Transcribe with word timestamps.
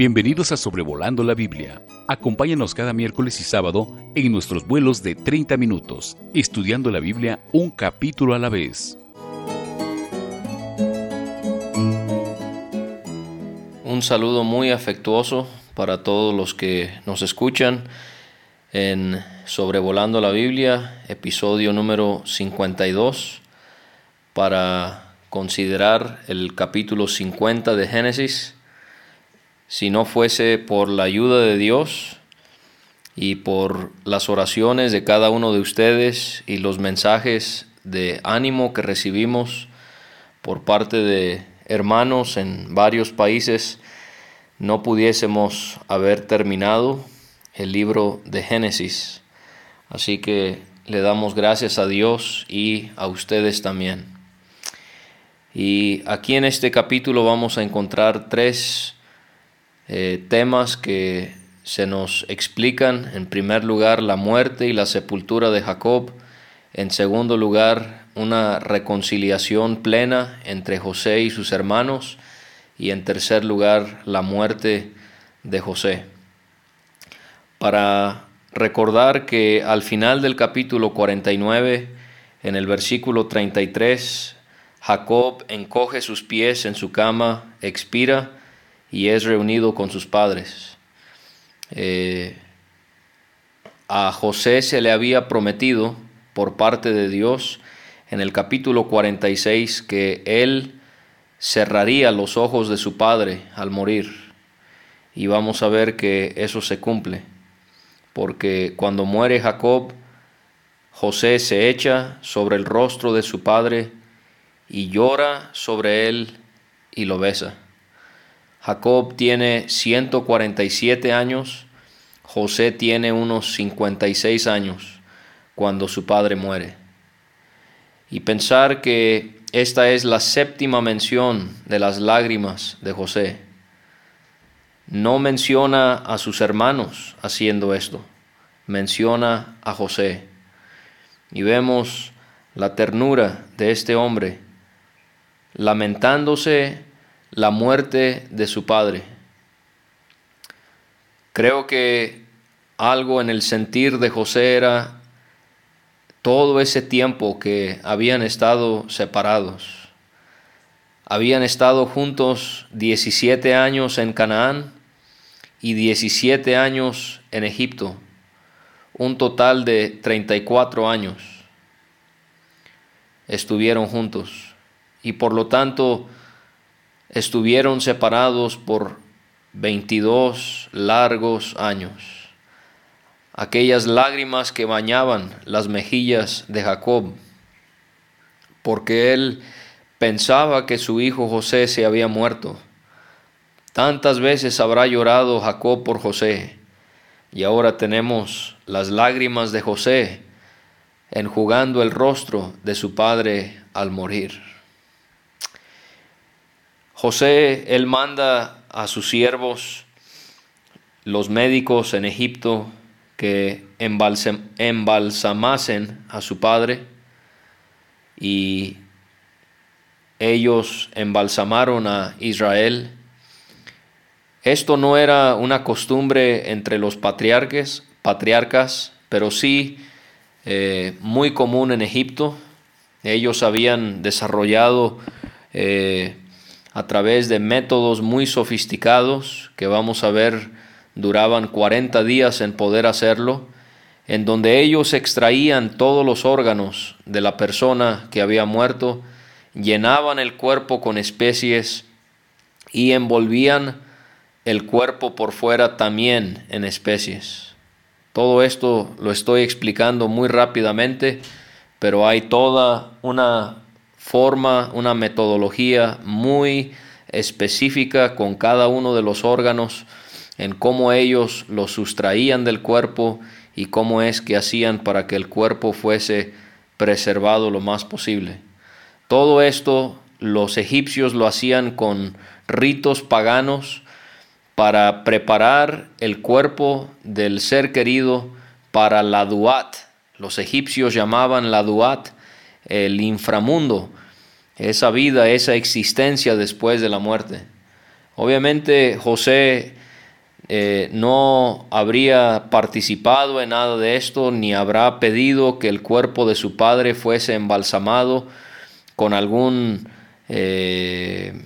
Bienvenidos 0.00 0.50
a 0.50 0.56
Sobrevolando 0.56 1.22
la 1.22 1.34
Biblia. 1.34 1.82
Acompáñanos 2.08 2.74
cada 2.74 2.94
miércoles 2.94 3.38
y 3.38 3.44
sábado 3.44 3.94
en 4.14 4.32
nuestros 4.32 4.66
vuelos 4.66 5.02
de 5.02 5.14
30 5.14 5.58
minutos, 5.58 6.16
estudiando 6.32 6.90
la 6.90 7.00
Biblia 7.00 7.40
un 7.52 7.70
capítulo 7.70 8.32
a 8.32 8.38
la 8.38 8.48
vez. 8.48 8.96
Un 13.84 14.00
saludo 14.00 14.42
muy 14.42 14.70
afectuoso 14.70 15.46
para 15.74 16.02
todos 16.02 16.34
los 16.34 16.54
que 16.54 16.90
nos 17.04 17.20
escuchan 17.20 17.84
en 18.72 19.22
Sobrevolando 19.44 20.22
la 20.22 20.30
Biblia, 20.30 21.02
episodio 21.08 21.74
número 21.74 22.22
52, 22.24 23.42
para 24.32 25.12
considerar 25.28 26.20
el 26.26 26.54
capítulo 26.54 27.06
50 27.06 27.76
de 27.76 27.86
Génesis 27.86 28.54
si 29.70 29.88
no 29.88 30.04
fuese 30.04 30.58
por 30.58 30.88
la 30.88 31.04
ayuda 31.04 31.42
de 31.42 31.56
Dios 31.56 32.16
y 33.14 33.36
por 33.36 33.92
las 34.04 34.28
oraciones 34.28 34.90
de 34.90 35.04
cada 35.04 35.30
uno 35.30 35.52
de 35.52 35.60
ustedes 35.60 36.42
y 36.48 36.56
los 36.56 36.80
mensajes 36.80 37.66
de 37.84 38.20
ánimo 38.24 38.72
que 38.72 38.82
recibimos 38.82 39.68
por 40.42 40.64
parte 40.64 40.96
de 40.96 41.46
hermanos 41.66 42.36
en 42.36 42.74
varios 42.74 43.12
países, 43.12 43.78
no 44.58 44.82
pudiésemos 44.82 45.78
haber 45.86 46.22
terminado 46.22 47.04
el 47.54 47.70
libro 47.70 48.20
de 48.24 48.42
Génesis. 48.42 49.22
Así 49.88 50.18
que 50.18 50.62
le 50.84 51.00
damos 51.00 51.36
gracias 51.36 51.78
a 51.78 51.86
Dios 51.86 52.44
y 52.48 52.90
a 52.96 53.06
ustedes 53.06 53.62
también. 53.62 54.06
Y 55.54 56.02
aquí 56.06 56.34
en 56.34 56.44
este 56.44 56.72
capítulo 56.72 57.24
vamos 57.24 57.56
a 57.56 57.62
encontrar 57.62 58.28
tres 58.28 58.96
eh, 59.92 60.24
temas 60.28 60.76
que 60.76 61.34
se 61.64 61.84
nos 61.84 62.24
explican. 62.28 63.10
En 63.12 63.26
primer 63.26 63.64
lugar, 63.64 64.04
la 64.04 64.14
muerte 64.14 64.68
y 64.68 64.72
la 64.72 64.86
sepultura 64.86 65.50
de 65.50 65.62
Jacob. 65.62 66.12
En 66.72 66.92
segundo 66.92 67.36
lugar, 67.36 68.04
una 68.14 68.60
reconciliación 68.60 69.82
plena 69.82 70.38
entre 70.44 70.78
José 70.78 71.22
y 71.22 71.30
sus 71.30 71.50
hermanos. 71.50 72.18
Y 72.78 72.92
en 72.92 73.04
tercer 73.04 73.44
lugar, 73.44 74.02
la 74.04 74.22
muerte 74.22 74.92
de 75.42 75.58
José. 75.58 76.04
Para 77.58 78.26
recordar 78.52 79.26
que 79.26 79.64
al 79.66 79.82
final 79.82 80.22
del 80.22 80.36
capítulo 80.36 80.94
49, 80.94 81.88
en 82.44 82.54
el 82.54 82.68
versículo 82.68 83.26
33, 83.26 84.36
Jacob 84.82 85.44
encoge 85.48 86.00
sus 86.00 86.22
pies 86.22 86.64
en 86.64 86.76
su 86.76 86.92
cama, 86.92 87.56
expira, 87.60 88.39
y 88.90 89.08
es 89.08 89.24
reunido 89.24 89.74
con 89.74 89.90
sus 89.90 90.06
padres. 90.06 90.76
Eh, 91.70 92.36
a 93.88 94.12
José 94.12 94.62
se 94.62 94.80
le 94.80 94.90
había 94.90 95.28
prometido 95.28 95.96
por 96.32 96.56
parte 96.56 96.92
de 96.92 97.08
Dios 97.08 97.60
en 98.10 98.20
el 98.20 98.32
capítulo 98.32 98.88
46 98.88 99.82
que 99.82 100.22
él 100.26 100.80
cerraría 101.38 102.10
los 102.12 102.36
ojos 102.36 102.68
de 102.68 102.76
su 102.76 102.96
padre 102.96 103.42
al 103.54 103.70
morir. 103.70 104.32
Y 105.14 105.26
vamos 105.26 105.62
a 105.62 105.68
ver 105.68 105.96
que 105.96 106.34
eso 106.36 106.60
se 106.60 106.78
cumple, 106.78 107.22
porque 108.12 108.74
cuando 108.76 109.04
muere 109.04 109.40
Jacob, 109.40 109.92
José 110.92 111.38
se 111.38 111.68
echa 111.68 112.18
sobre 112.20 112.56
el 112.56 112.64
rostro 112.64 113.12
de 113.12 113.22
su 113.22 113.42
padre 113.42 113.90
y 114.68 114.88
llora 114.88 115.50
sobre 115.52 116.08
él 116.08 116.38
y 116.94 117.06
lo 117.06 117.18
besa. 117.18 117.54
Jacob 118.60 119.16
tiene 119.16 119.68
147 119.68 121.12
años, 121.12 121.66
José 122.22 122.72
tiene 122.72 123.10
unos 123.10 123.54
56 123.54 124.46
años 124.46 125.00
cuando 125.54 125.88
su 125.88 126.04
padre 126.04 126.36
muere. 126.36 126.76
Y 128.10 128.20
pensar 128.20 128.82
que 128.82 129.40
esta 129.52 129.90
es 129.90 130.04
la 130.04 130.20
séptima 130.20 130.80
mención 130.80 131.56
de 131.64 131.78
las 131.78 131.98
lágrimas 131.98 132.76
de 132.82 132.92
José. 132.92 133.40
No 134.86 135.18
menciona 135.18 135.94
a 135.94 136.18
sus 136.18 136.40
hermanos 136.40 137.16
haciendo 137.22 137.74
esto, 137.74 138.04
menciona 138.66 139.56
a 139.62 139.72
José. 139.72 140.28
Y 141.32 141.42
vemos 141.42 142.12
la 142.54 142.74
ternura 142.74 143.46
de 143.56 143.70
este 143.70 143.94
hombre, 143.96 144.40
lamentándose 145.54 146.89
la 147.30 147.50
muerte 147.50 148.26
de 148.30 148.46
su 148.46 148.66
padre. 148.66 149.02
Creo 151.32 151.66
que 151.66 152.24
algo 152.76 153.20
en 153.20 153.30
el 153.30 153.42
sentir 153.42 153.98
de 153.98 154.10
José 154.10 154.56
era 154.56 155.00
todo 156.22 156.60
ese 156.60 156.82
tiempo 156.82 157.38
que 157.38 157.78
habían 157.82 158.22
estado 158.22 158.88
separados. 158.88 159.88
Habían 161.04 161.42
estado 161.42 161.86
juntos 161.86 162.66
17 162.72 163.54
años 163.54 163.98
en 163.98 164.12
Canaán 164.12 164.72
y 165.60 165.74
17 165.74 166.56
años 166.56 167.20
en 167.30 167.44
Egipto, 167.44 167.96
un 168.94 169.18
total 169.18 169.64
de 169.64 169.90
34 169.90 170.88
años 170.88 171.40
estuvieron 173.30 173.86
juntos 173.86 174.54
y 175.02 175.12
por 175.12 175.32
lo 175.32 175.46
tanto 175.46 176.08
estuvieron 177.10 177.80
separados 177.80 178.56
por 178.56 178.98
22 179.52 180.68
largos 180.72 181.56
años. 181.58 182.30
Aquellas 183.34 183.86
lágrimas 183.86 184.52
que 184.52 184.64
bañaban 184.64 185.30
las 185.44 185.68
mejillas 185.68 186.44
de 186.48 186.62
Jacob, 186.62 187.14
porque 188.62 189.12
él 189.12 189.42
pensaba 189.98 190.66
que 190.66 190.78
su 190.78 191.00
hijo 191.00 191.28
José 191.28 191.66
se 191.66 191.84
había 191.84 192.06
muerto. 192.06 192.58
Tantas 193.72 194.20
veces 194.20 194.60
habrá 194.60 194.86
llorado 194.86 195.40
Jacob 195.40 195.84
por 195.84 196.00
José, 196.00 196.58
y 197.32 197.44
ahora 197.44 197.76
tenemos 197.76 198.56
las 198.66 198.88
lágrimas 198.88 199.52
de 199.52 199.60
José 199.60 200.22
enjugando 201.10 201.82
el 201.82 201.90
rostro 201.90 202.52
de 202.62 202.74
su 202.74 202.94
padre 202.94 203.60
al 203.74 203.90
morir. 203.90 204.59
José, 207.00 207.74
él 207.74 207.86
manda 207.86 208.58
a 208.68 208.86
sus 208.86 209.08
siervos, 209.08 209.86
los 211.04 211.30
médicos 211.30 211.94
en 211.94 212.04
Egipto, 212.04 212.66
que 213.16 213.64
embalsamasen 213.78 216.04
a 216.10 216.20
su 216.20 216.40
padre 216.40 216.84
y 218.18 218.76
ellos 220.18 220.90
embalsamaron 220.94 221.86
a 221.86 222.16
Israel. 222.20 222.90
Esto 224.42 224.76
no 224.76 224.98
era 224.98 225.36
una 225.36 225.64
costumbre 225.64 226.50
entre 226.50 226.76
los 226.76 226.98
patriarcas, 226.98 227.82
patriarcas 228.02 228.92
pero 229.08 229.30
sí 229.30 229.78
eh, 230.44 230.98
muy 231.00 231.32
común 231.32 231.72
en 231.72 231.80
Egipto. 231.80 232.36
Ellos 233.02 233.42
habían 233.42 234.02
desarrollado 234.02 234.98
eh, 235.54 236.19
a 236.72 236.86
través 236.86 237.28
de 237.28 237.38
métodos 237.38 238.00
muy 238.00 238.26
sofisticados 238.26 239.50
que 239.56 239.66
vamos 239.66 240.04
a 240.04 240.10
ver 240.10 240.50
duraban 240.94 241.48
40 241.48 242.04
días 242.04 242.40
en 242.40 242.52
poder 242.52 242.86
hacerlo, 242.86 243.48
en 244.06 244.24
donde 244.24 244.60
ellos 244.60 244.92
extraían 244.92 245.76
todos 245.76 246.04
los 246.04 246.24
órganos 246.24 246.96
de 247.06 247.20
la 247.20 247.36
persona 247.36 248.08
que 248.10 248.20
había 248.20 248.44
muerto, 248.44 249.02
llenaban 249.54 250.18
el 250.18 250.34
cuerpo 250.34 250.80
con 250.80 250.98
especies 250.98 251.84
y 252.72 252.92
envolvían 252.92 253.80
el 254.44 254.66
cuerpo 254.66 255.14
por 255.14 255.32
fuera 255.32 255.76
también 255.76 256.44
en 256.50 256.64
especies. 256.64 257.54
Todo 258.12 258.42
esto 258.42 258.94
lo 259.00 259.12
estoy 259.12 259.42
explicando 259.42 260.08
muy 260.08 260.28
rápidamente, 260.28 261.20
pero 261.78 262.06
hay 262.08 262.22
toda 262.22 262.92
una 263.02 263.59
forma, 264.00 264.70
una 264.72 264.94
metodología 264.94 265.98
muy 266.04 266.72
específica 267.12 268.16
con 268.16 268.34
cada 268.34 268.66
uno 268.66 268.94
de 268.94 269.02
los 269.02 269.24
órganos, 269.26 269.84
en 270.38 270.54
cómo 270.54 270.90
ellos 270.92 271.44
los 271.48 271.72
sustraían 271.72 272.44
del 272.44 272.62
cuerpo 272.62 273.20
y 273.54 273.66
cómo 273.66 274.00
es 274.00 274.22
que 274.22 274.38
hacían 274.38 274.78
para 274.78 275.06
que 275.06 275.16
el 275.16 275.28
cuerpo 275.28 275.74
fuese 275.74 276.32
preservado 276.78 277.50
lo 277.50 277.60
más 277.60 277.84
posible. 277.84 278.40
Todo 279.06 279.42
esto 279.42 280.00
los 280.18 280.56
egipcios 280.56 281.12
lo 281.12 281.26
hacían 281.26 281.72
con 281.72 282.16
ritos 282.48 283.02
paganos 283.02 283.82
para 284.54 285.04
preparar 285.04 285.88
el 286.00 286.22
cuerpo 286.22 286.88
del 287.04 287.40
ser 287.40 287.72
querido 287.72 288.30
para 288.72 289.02
la 289.02 289.26
duat. 289.26 289.76
Los 290.16 290.38
egipcios 290.38 290.94
llamaban 290.94 291.50
la 291.50 291.62
duat 291.62 292.08
el 292.70 293.00
inframundo, 293.02 293.90
esa 294.56 294.90
vida, 294.90 295.28
esa 295.28 295.54
existencia 295.54 296.36
después 296.36 296.80
de 296.80 296.88
la 296.88 296.98
muerte. 296.98 297.42
Obviamente 298.16 298.98
José 298.98 299.74
eh, 300.48 300.88
no 300.92 301.66
habría 301.70 302.46
participado 302.50 303.40
en 303.40 303.50
nada 303.50 303.76
de 303.76 303.96
esto, 303.96 304.30
ni 304.30 304.54
habrá 304.54 304.98
pedido 305.00 305.58
que 305.58 305.68
el 305.68 305.82
cuerpo 305.82 306.26
de 306.26 306.34
su 306.34 306.56
padre 306.56 306.94
fuese 306.94 307.34
embalsamado 307.34 308.26
con 308.96 309.12
algún, 309.12 309.88
eh, 310.28 311.40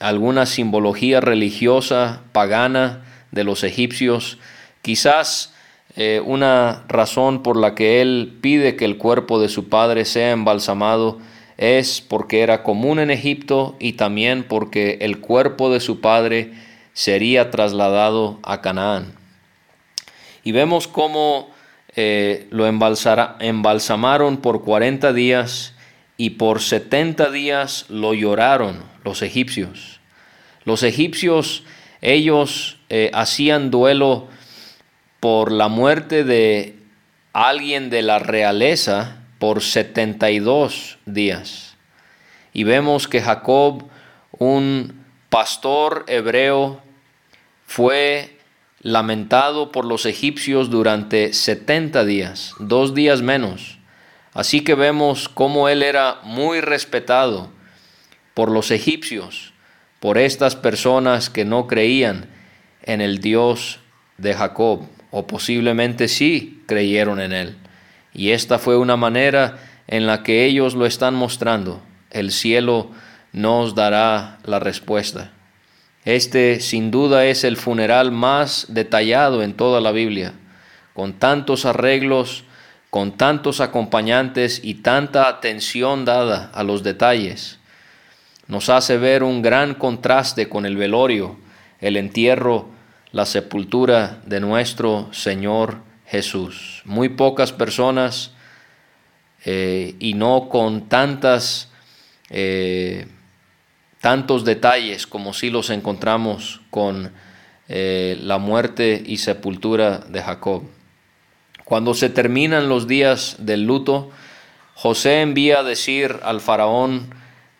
alguna 0.00 0.46
simbología 0.46 1.20
religiosa 1.20 2.22
pagana 2.32 3.04
de 3.30 3.44
los 3.44 3.64
egipcios. 3.64 4.38
Quizás 4.82 5.51
eh, 5.96 6.22
una 6.24 6.84
razón 6.88 7.42
por 7.42 7.56
la 7.56 7.74
que 7.74 8.00
él 8.00 8.38
pide 8.40 8.76
que 8.76 8.84
el 8.84 8.96
cuerpo 8.96 9.40
de 9.40 9.48
su 9.48 9.68
padre 9.68 10.04
sea 10.04 10.30
embalsamado 10.30 11.18
es 11.58 12.00
porque 12.00 12.40
era 12.40 12.62
común 12.62 12.98
en 12.98 13.10
Egipto 13.10 13.76
y 13.78 13.92
también 13.92 14.44
porque 14.44 14.98
el 15.02 15.20
cuerpo 15.20 15.70
de 15.70 15.80
su 15.80 16.00
padre 16.00 16.52
sería 16.94 17.50
trasladado 17.50 18.38
a 18.42 18.60
Canaán. 18.60 19.14
Y 20.44 20.52
vemos 20.52 20.88
cómo 20.88 21.50
eh, 21.94 22.48
lo 22.50 22.66
embalsamaron 22.66 24.38
por 24.38 24.64
40 24.64 25.12
días 25.12 25.74
y 26.16 26.30
por 26.30 26.60
70 26.60 27.30
días 27.30 27.86
lo 27.90 28.14
lloraron 28.14 28.82
los 29.04 29.22
egipcios. 29.22 30.00
Los 30.64 30.82
egipcios, 30.82 31.64
ellos 32.00 32.78
eh, 32.88 33.10
hacían 33.12 33.70
duelo 33.70 34.28
por 35.22 35.52
la 35.52 35.68
muerte 35.68 36.24
de 36.24 36.80
alguien 37.32 37.90
de 37.90 38.02
la 38.02 38.18
realeza 38.18 39.18
por 39.38 39.62
72 39.62 40.98
días. 41.06 41.76
Y 42.52 42.64
vemos 42.64 43.06
que 43.06 43.22
Jacob, 43.22 43.84
un 44.32 45.04
pastor 45.28 46.06
hebreo, 46.08 46.82
fue 47.68 48.36
lamentado 48.80 49.70
por 49.70 49.84
los 49.84 50.06
egipcios 50.06 50.70
durante 50.70 51.32
70 51.32 52.04
días, 52.04 52.54
dos 52.58 52.92
días 52.92 53.22
menos. 53.22 53.78
Así 54.34 54.62
que 54.62 54.74
vemos 54.74 55.28
cómo 55.28 55.68
él 55.68 55.84
era 55.84 56.18
muy 56.24 56.60
respetado 56.60 57.52
por 58.34 58.50
los 58.50 58.72
egipcios, 58.72 59.52
por 60.00 60.18
estas 60.18 60.56
personas 60.56 61.30
que 61.30 61.44
no 61.44 61.68
creían 61.68 62.28
en 62.82 63.00
el 63.00 63.20
Dios 63.20 63.78
de 64.18 64.34
Jacob, 64.34 64.88
o 65.12 65.26
posiblemente 65.28 66.08
sí 66.08 66.64
creyeron 66.66 67.20
en 67.20 67.32
él. 67.32 67.56
Y 68.12 68.30
esta 68.30 68.58
fue 68.58 68.76
una 68.76 68.96
manera 68.96 69.58
en 69.86 70.06
la 70.06 70.24
que 70.24 70.44
ellos 70.44 70.74
lo 70.74 70.86
están 70.86 71.14
mostrando. 71.14 71.80
El 72.10 72.32
cielo 72.32 72.90
nos 73.32 73.74
dará 73.74 74.38
la 74.44 74.58
respuesta. 74.58 75.30
Este 76.04 76.60
sin 76.60 76.90
duda 76.90 77.26
es 77.26 77.44
el 77.44 77.56
funeral 77.56 78.10
más 78.10 78.66
detallado 78.68 79.42
en 79.42 79.54
toda 79.54 79.80
la 79.80 79.92
Biblia, 79.92 80.32
con 80.94 81.12
tantos 81.12 81.64
arreglos, 81.64 82.44
con 82.90 83.16
tantos 83.16 83.60
acompañantes 83.60 84.60
y 84.64 84.74
tanta 84.74 85.28
atención 85.28 86.04
dada 86.04 86.50
a 86.52 86.64
los 86.64 86.82
detalles. 86.82 87.58
Nos 88.48 88.68
hace 88.68 88.98
ver 88.98 89.22
un 89.22 89.42
gran 89.42 89.74
contraste 89.74 90.48
con 90.48 90.66
el 90.66 90.76
velorio, 90.76 91.36
el 91.80 91.96
entierro, 91.96 92.68
la 93.12 93.26
sepultura 93.26 94.20
de 94.26 94.40
nuestro 94.40 95.08
Señor 95.12 95.78
Jesús. 96.06 96.82
Muy 96.84 97.10
pocas 97.10 97.52
personas 97.52 98.32
eh, 99.44 99.94
y 99.98 100.14
no 100.14 100.48
con 100.48 100.88
tantas 100.88 101.70
eh, 102.30 103.06
tantos 104.00 104.44
detalles 104.44 105.06
como 105.06 105.32
si 105.32 105.50
los 105.50 105.70
encontramos 105.70 106.60
con 106.70 107.12
eh, 107.68 108.18
la 108.20 108.38
muerte 108.38 109.00
y 109.04 109.18
sepultura 109.18 109.98
de 109.98 110.22
Jacob. 110.22 110.62
Cuando 111.64 111.94
se 111.94 112.08
terminan 112.08 112.68
los 112.68 112.88
días 112.88 113.36
del 113.38 113.64
luto, 113.64 114.10
José 114.74 115.20
envía 115.20 115.60
a 115.60 115.62
decir 115.62 116.18
al 116.24 116.40
faraón 116.40 117.14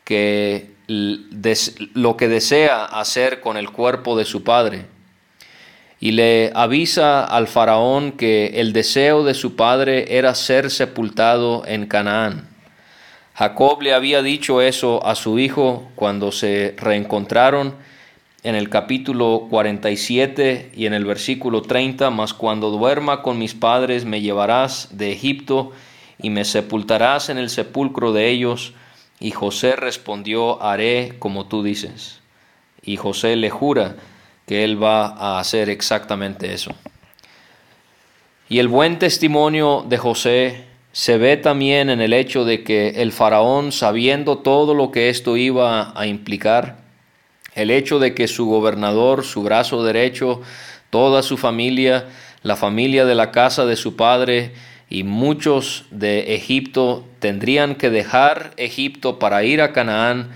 que 0.05 0.73
lo 0.89 2.17
que 2.17 2.29
desea 2.29 2.85
hacer 2.85 3.41
con 3.41 3.57
el 3.57 3.71
cuerpo 3.71 4.17
de 4.17 4.25
su 4.25 4.43
padre 4.43 4.87
y 6.03 6.11
le 6.11 6.51
avisa 6.57 7.25
al 7.25 7.47
faraón 7.47 8.11
que 8.11 8.61
el 8.61 8.73
deseo 8.73 9.23
de 9.23 9.35
su 9.35 9.55
padre 9.55 10.19
era 10.19 10.35
ser 10.35 10.73
sepultado 10.73 11.63
en 11.65 11.87
Canaán. 11.87 12.49
Jacob 13.35 13.81
le 13.83 13.95
había 13.95 14.21
dicho 14.21 14.61
eso 14.63 15.07
a 15.07 15.15
su 15.15 15.39
hijo 15.39 15.89
cuando 15.95 16.33
se 16.33 16.75
reencontraron 16.77 17.77
en 18.43 18.57
el 18.57 18.69
capítulo 18.69 19.47
47 19.49 20.73
y 20.75 20.87
en 20.87 20.95
el 20.95 21.05
versículo 21.05 21.63
30, 21.63 22.11
mas 22.11 22.35
cuando 22.35 22.71
duerma 22.71 23.23
con 23.23 23.39
mis 23.39 23.55
padres 23.55 24.05
me 24.05 24.21
llevarás 24.21 24.89
de 24.91 25.13
Egipto 25.13 25.71
y 26.21 26.31
me 26.31 26.45
sepultarás 26.45 27.29
en 27.29 27.39
el 27.39 27.49
sepulcro 27.49 28.13
de 28.13 28.29
ellos. 28.29 28.75
Y 29.21 29.31
José 29.31 29.77
respondió, 29.77 30.61
haré 30.65 31.15
como 31.21 31.47
tú 31.47 31.63
dices. 31.63 32.19
Y 32.83 32.97
José 32.97 33.37
le 33.37 33.51
jura 33.51 33.95
que 34.53 34.65
él 34.65 34.83
va 34.83 35.07
a 35.07 35.41
hacer 35.41 35.71
exactamente 35.71 36.53
eso. 36.53 36.75
Y 38.51 38.59
el 38.59 38.69
buen 38.69 38.99
testimonio 38.99 39.83
de 39.89 39.97
José 39.97 40.65
se 40.93 41.17
ve 41.17 41.39
también 41.39 41.89
en 41.89 42.03
el 42.03 42.13
hecho 42.13 42.45
de 42.45 42.63
que 42.63 43.01
el 43.01 43.13
faraón, 43.13 43.73
sabiendo 43.73 44.37
todo 44.37 44.75
lo 44.75 44.91
que 44.91 45.09
esto 45.09 45.39
iba 45.39 45.99
a 45.99 46.07
implicar, 46.07 46.77
el 47.55 47.71
hecho 47.71 47.99
de 47.99 48.15
que 48.15 48.29
su 48.29 48.45
gobernador, 48.45 49.25
su 49.25 49.43
brazo 49.43 49.83
derecho, 49.85 50.43
toda 50.91 51.23
su 51.23 51.39
familia, 51.39 52.11
la 52.43 52.57
familia 52.57 53.07
de 53.07 53.15
la 53.15 53.31
casa 53.31 53.65
de 53.65 53.77
su 53.77 53.97
padre 53.97 54.53
y 54.91 55.03
muchos 55.03 55.87
de 55.91 56.35
Egipto 56.35 57.07
tendrían 57.21 57.75
que 57.75 57.89
dejar 57.89 58.53
Egipto 58.59 59.19
para 59.19 59.45
ir 59.45 59.63
a 59.63 59.73
Canaán, 59.73 60.31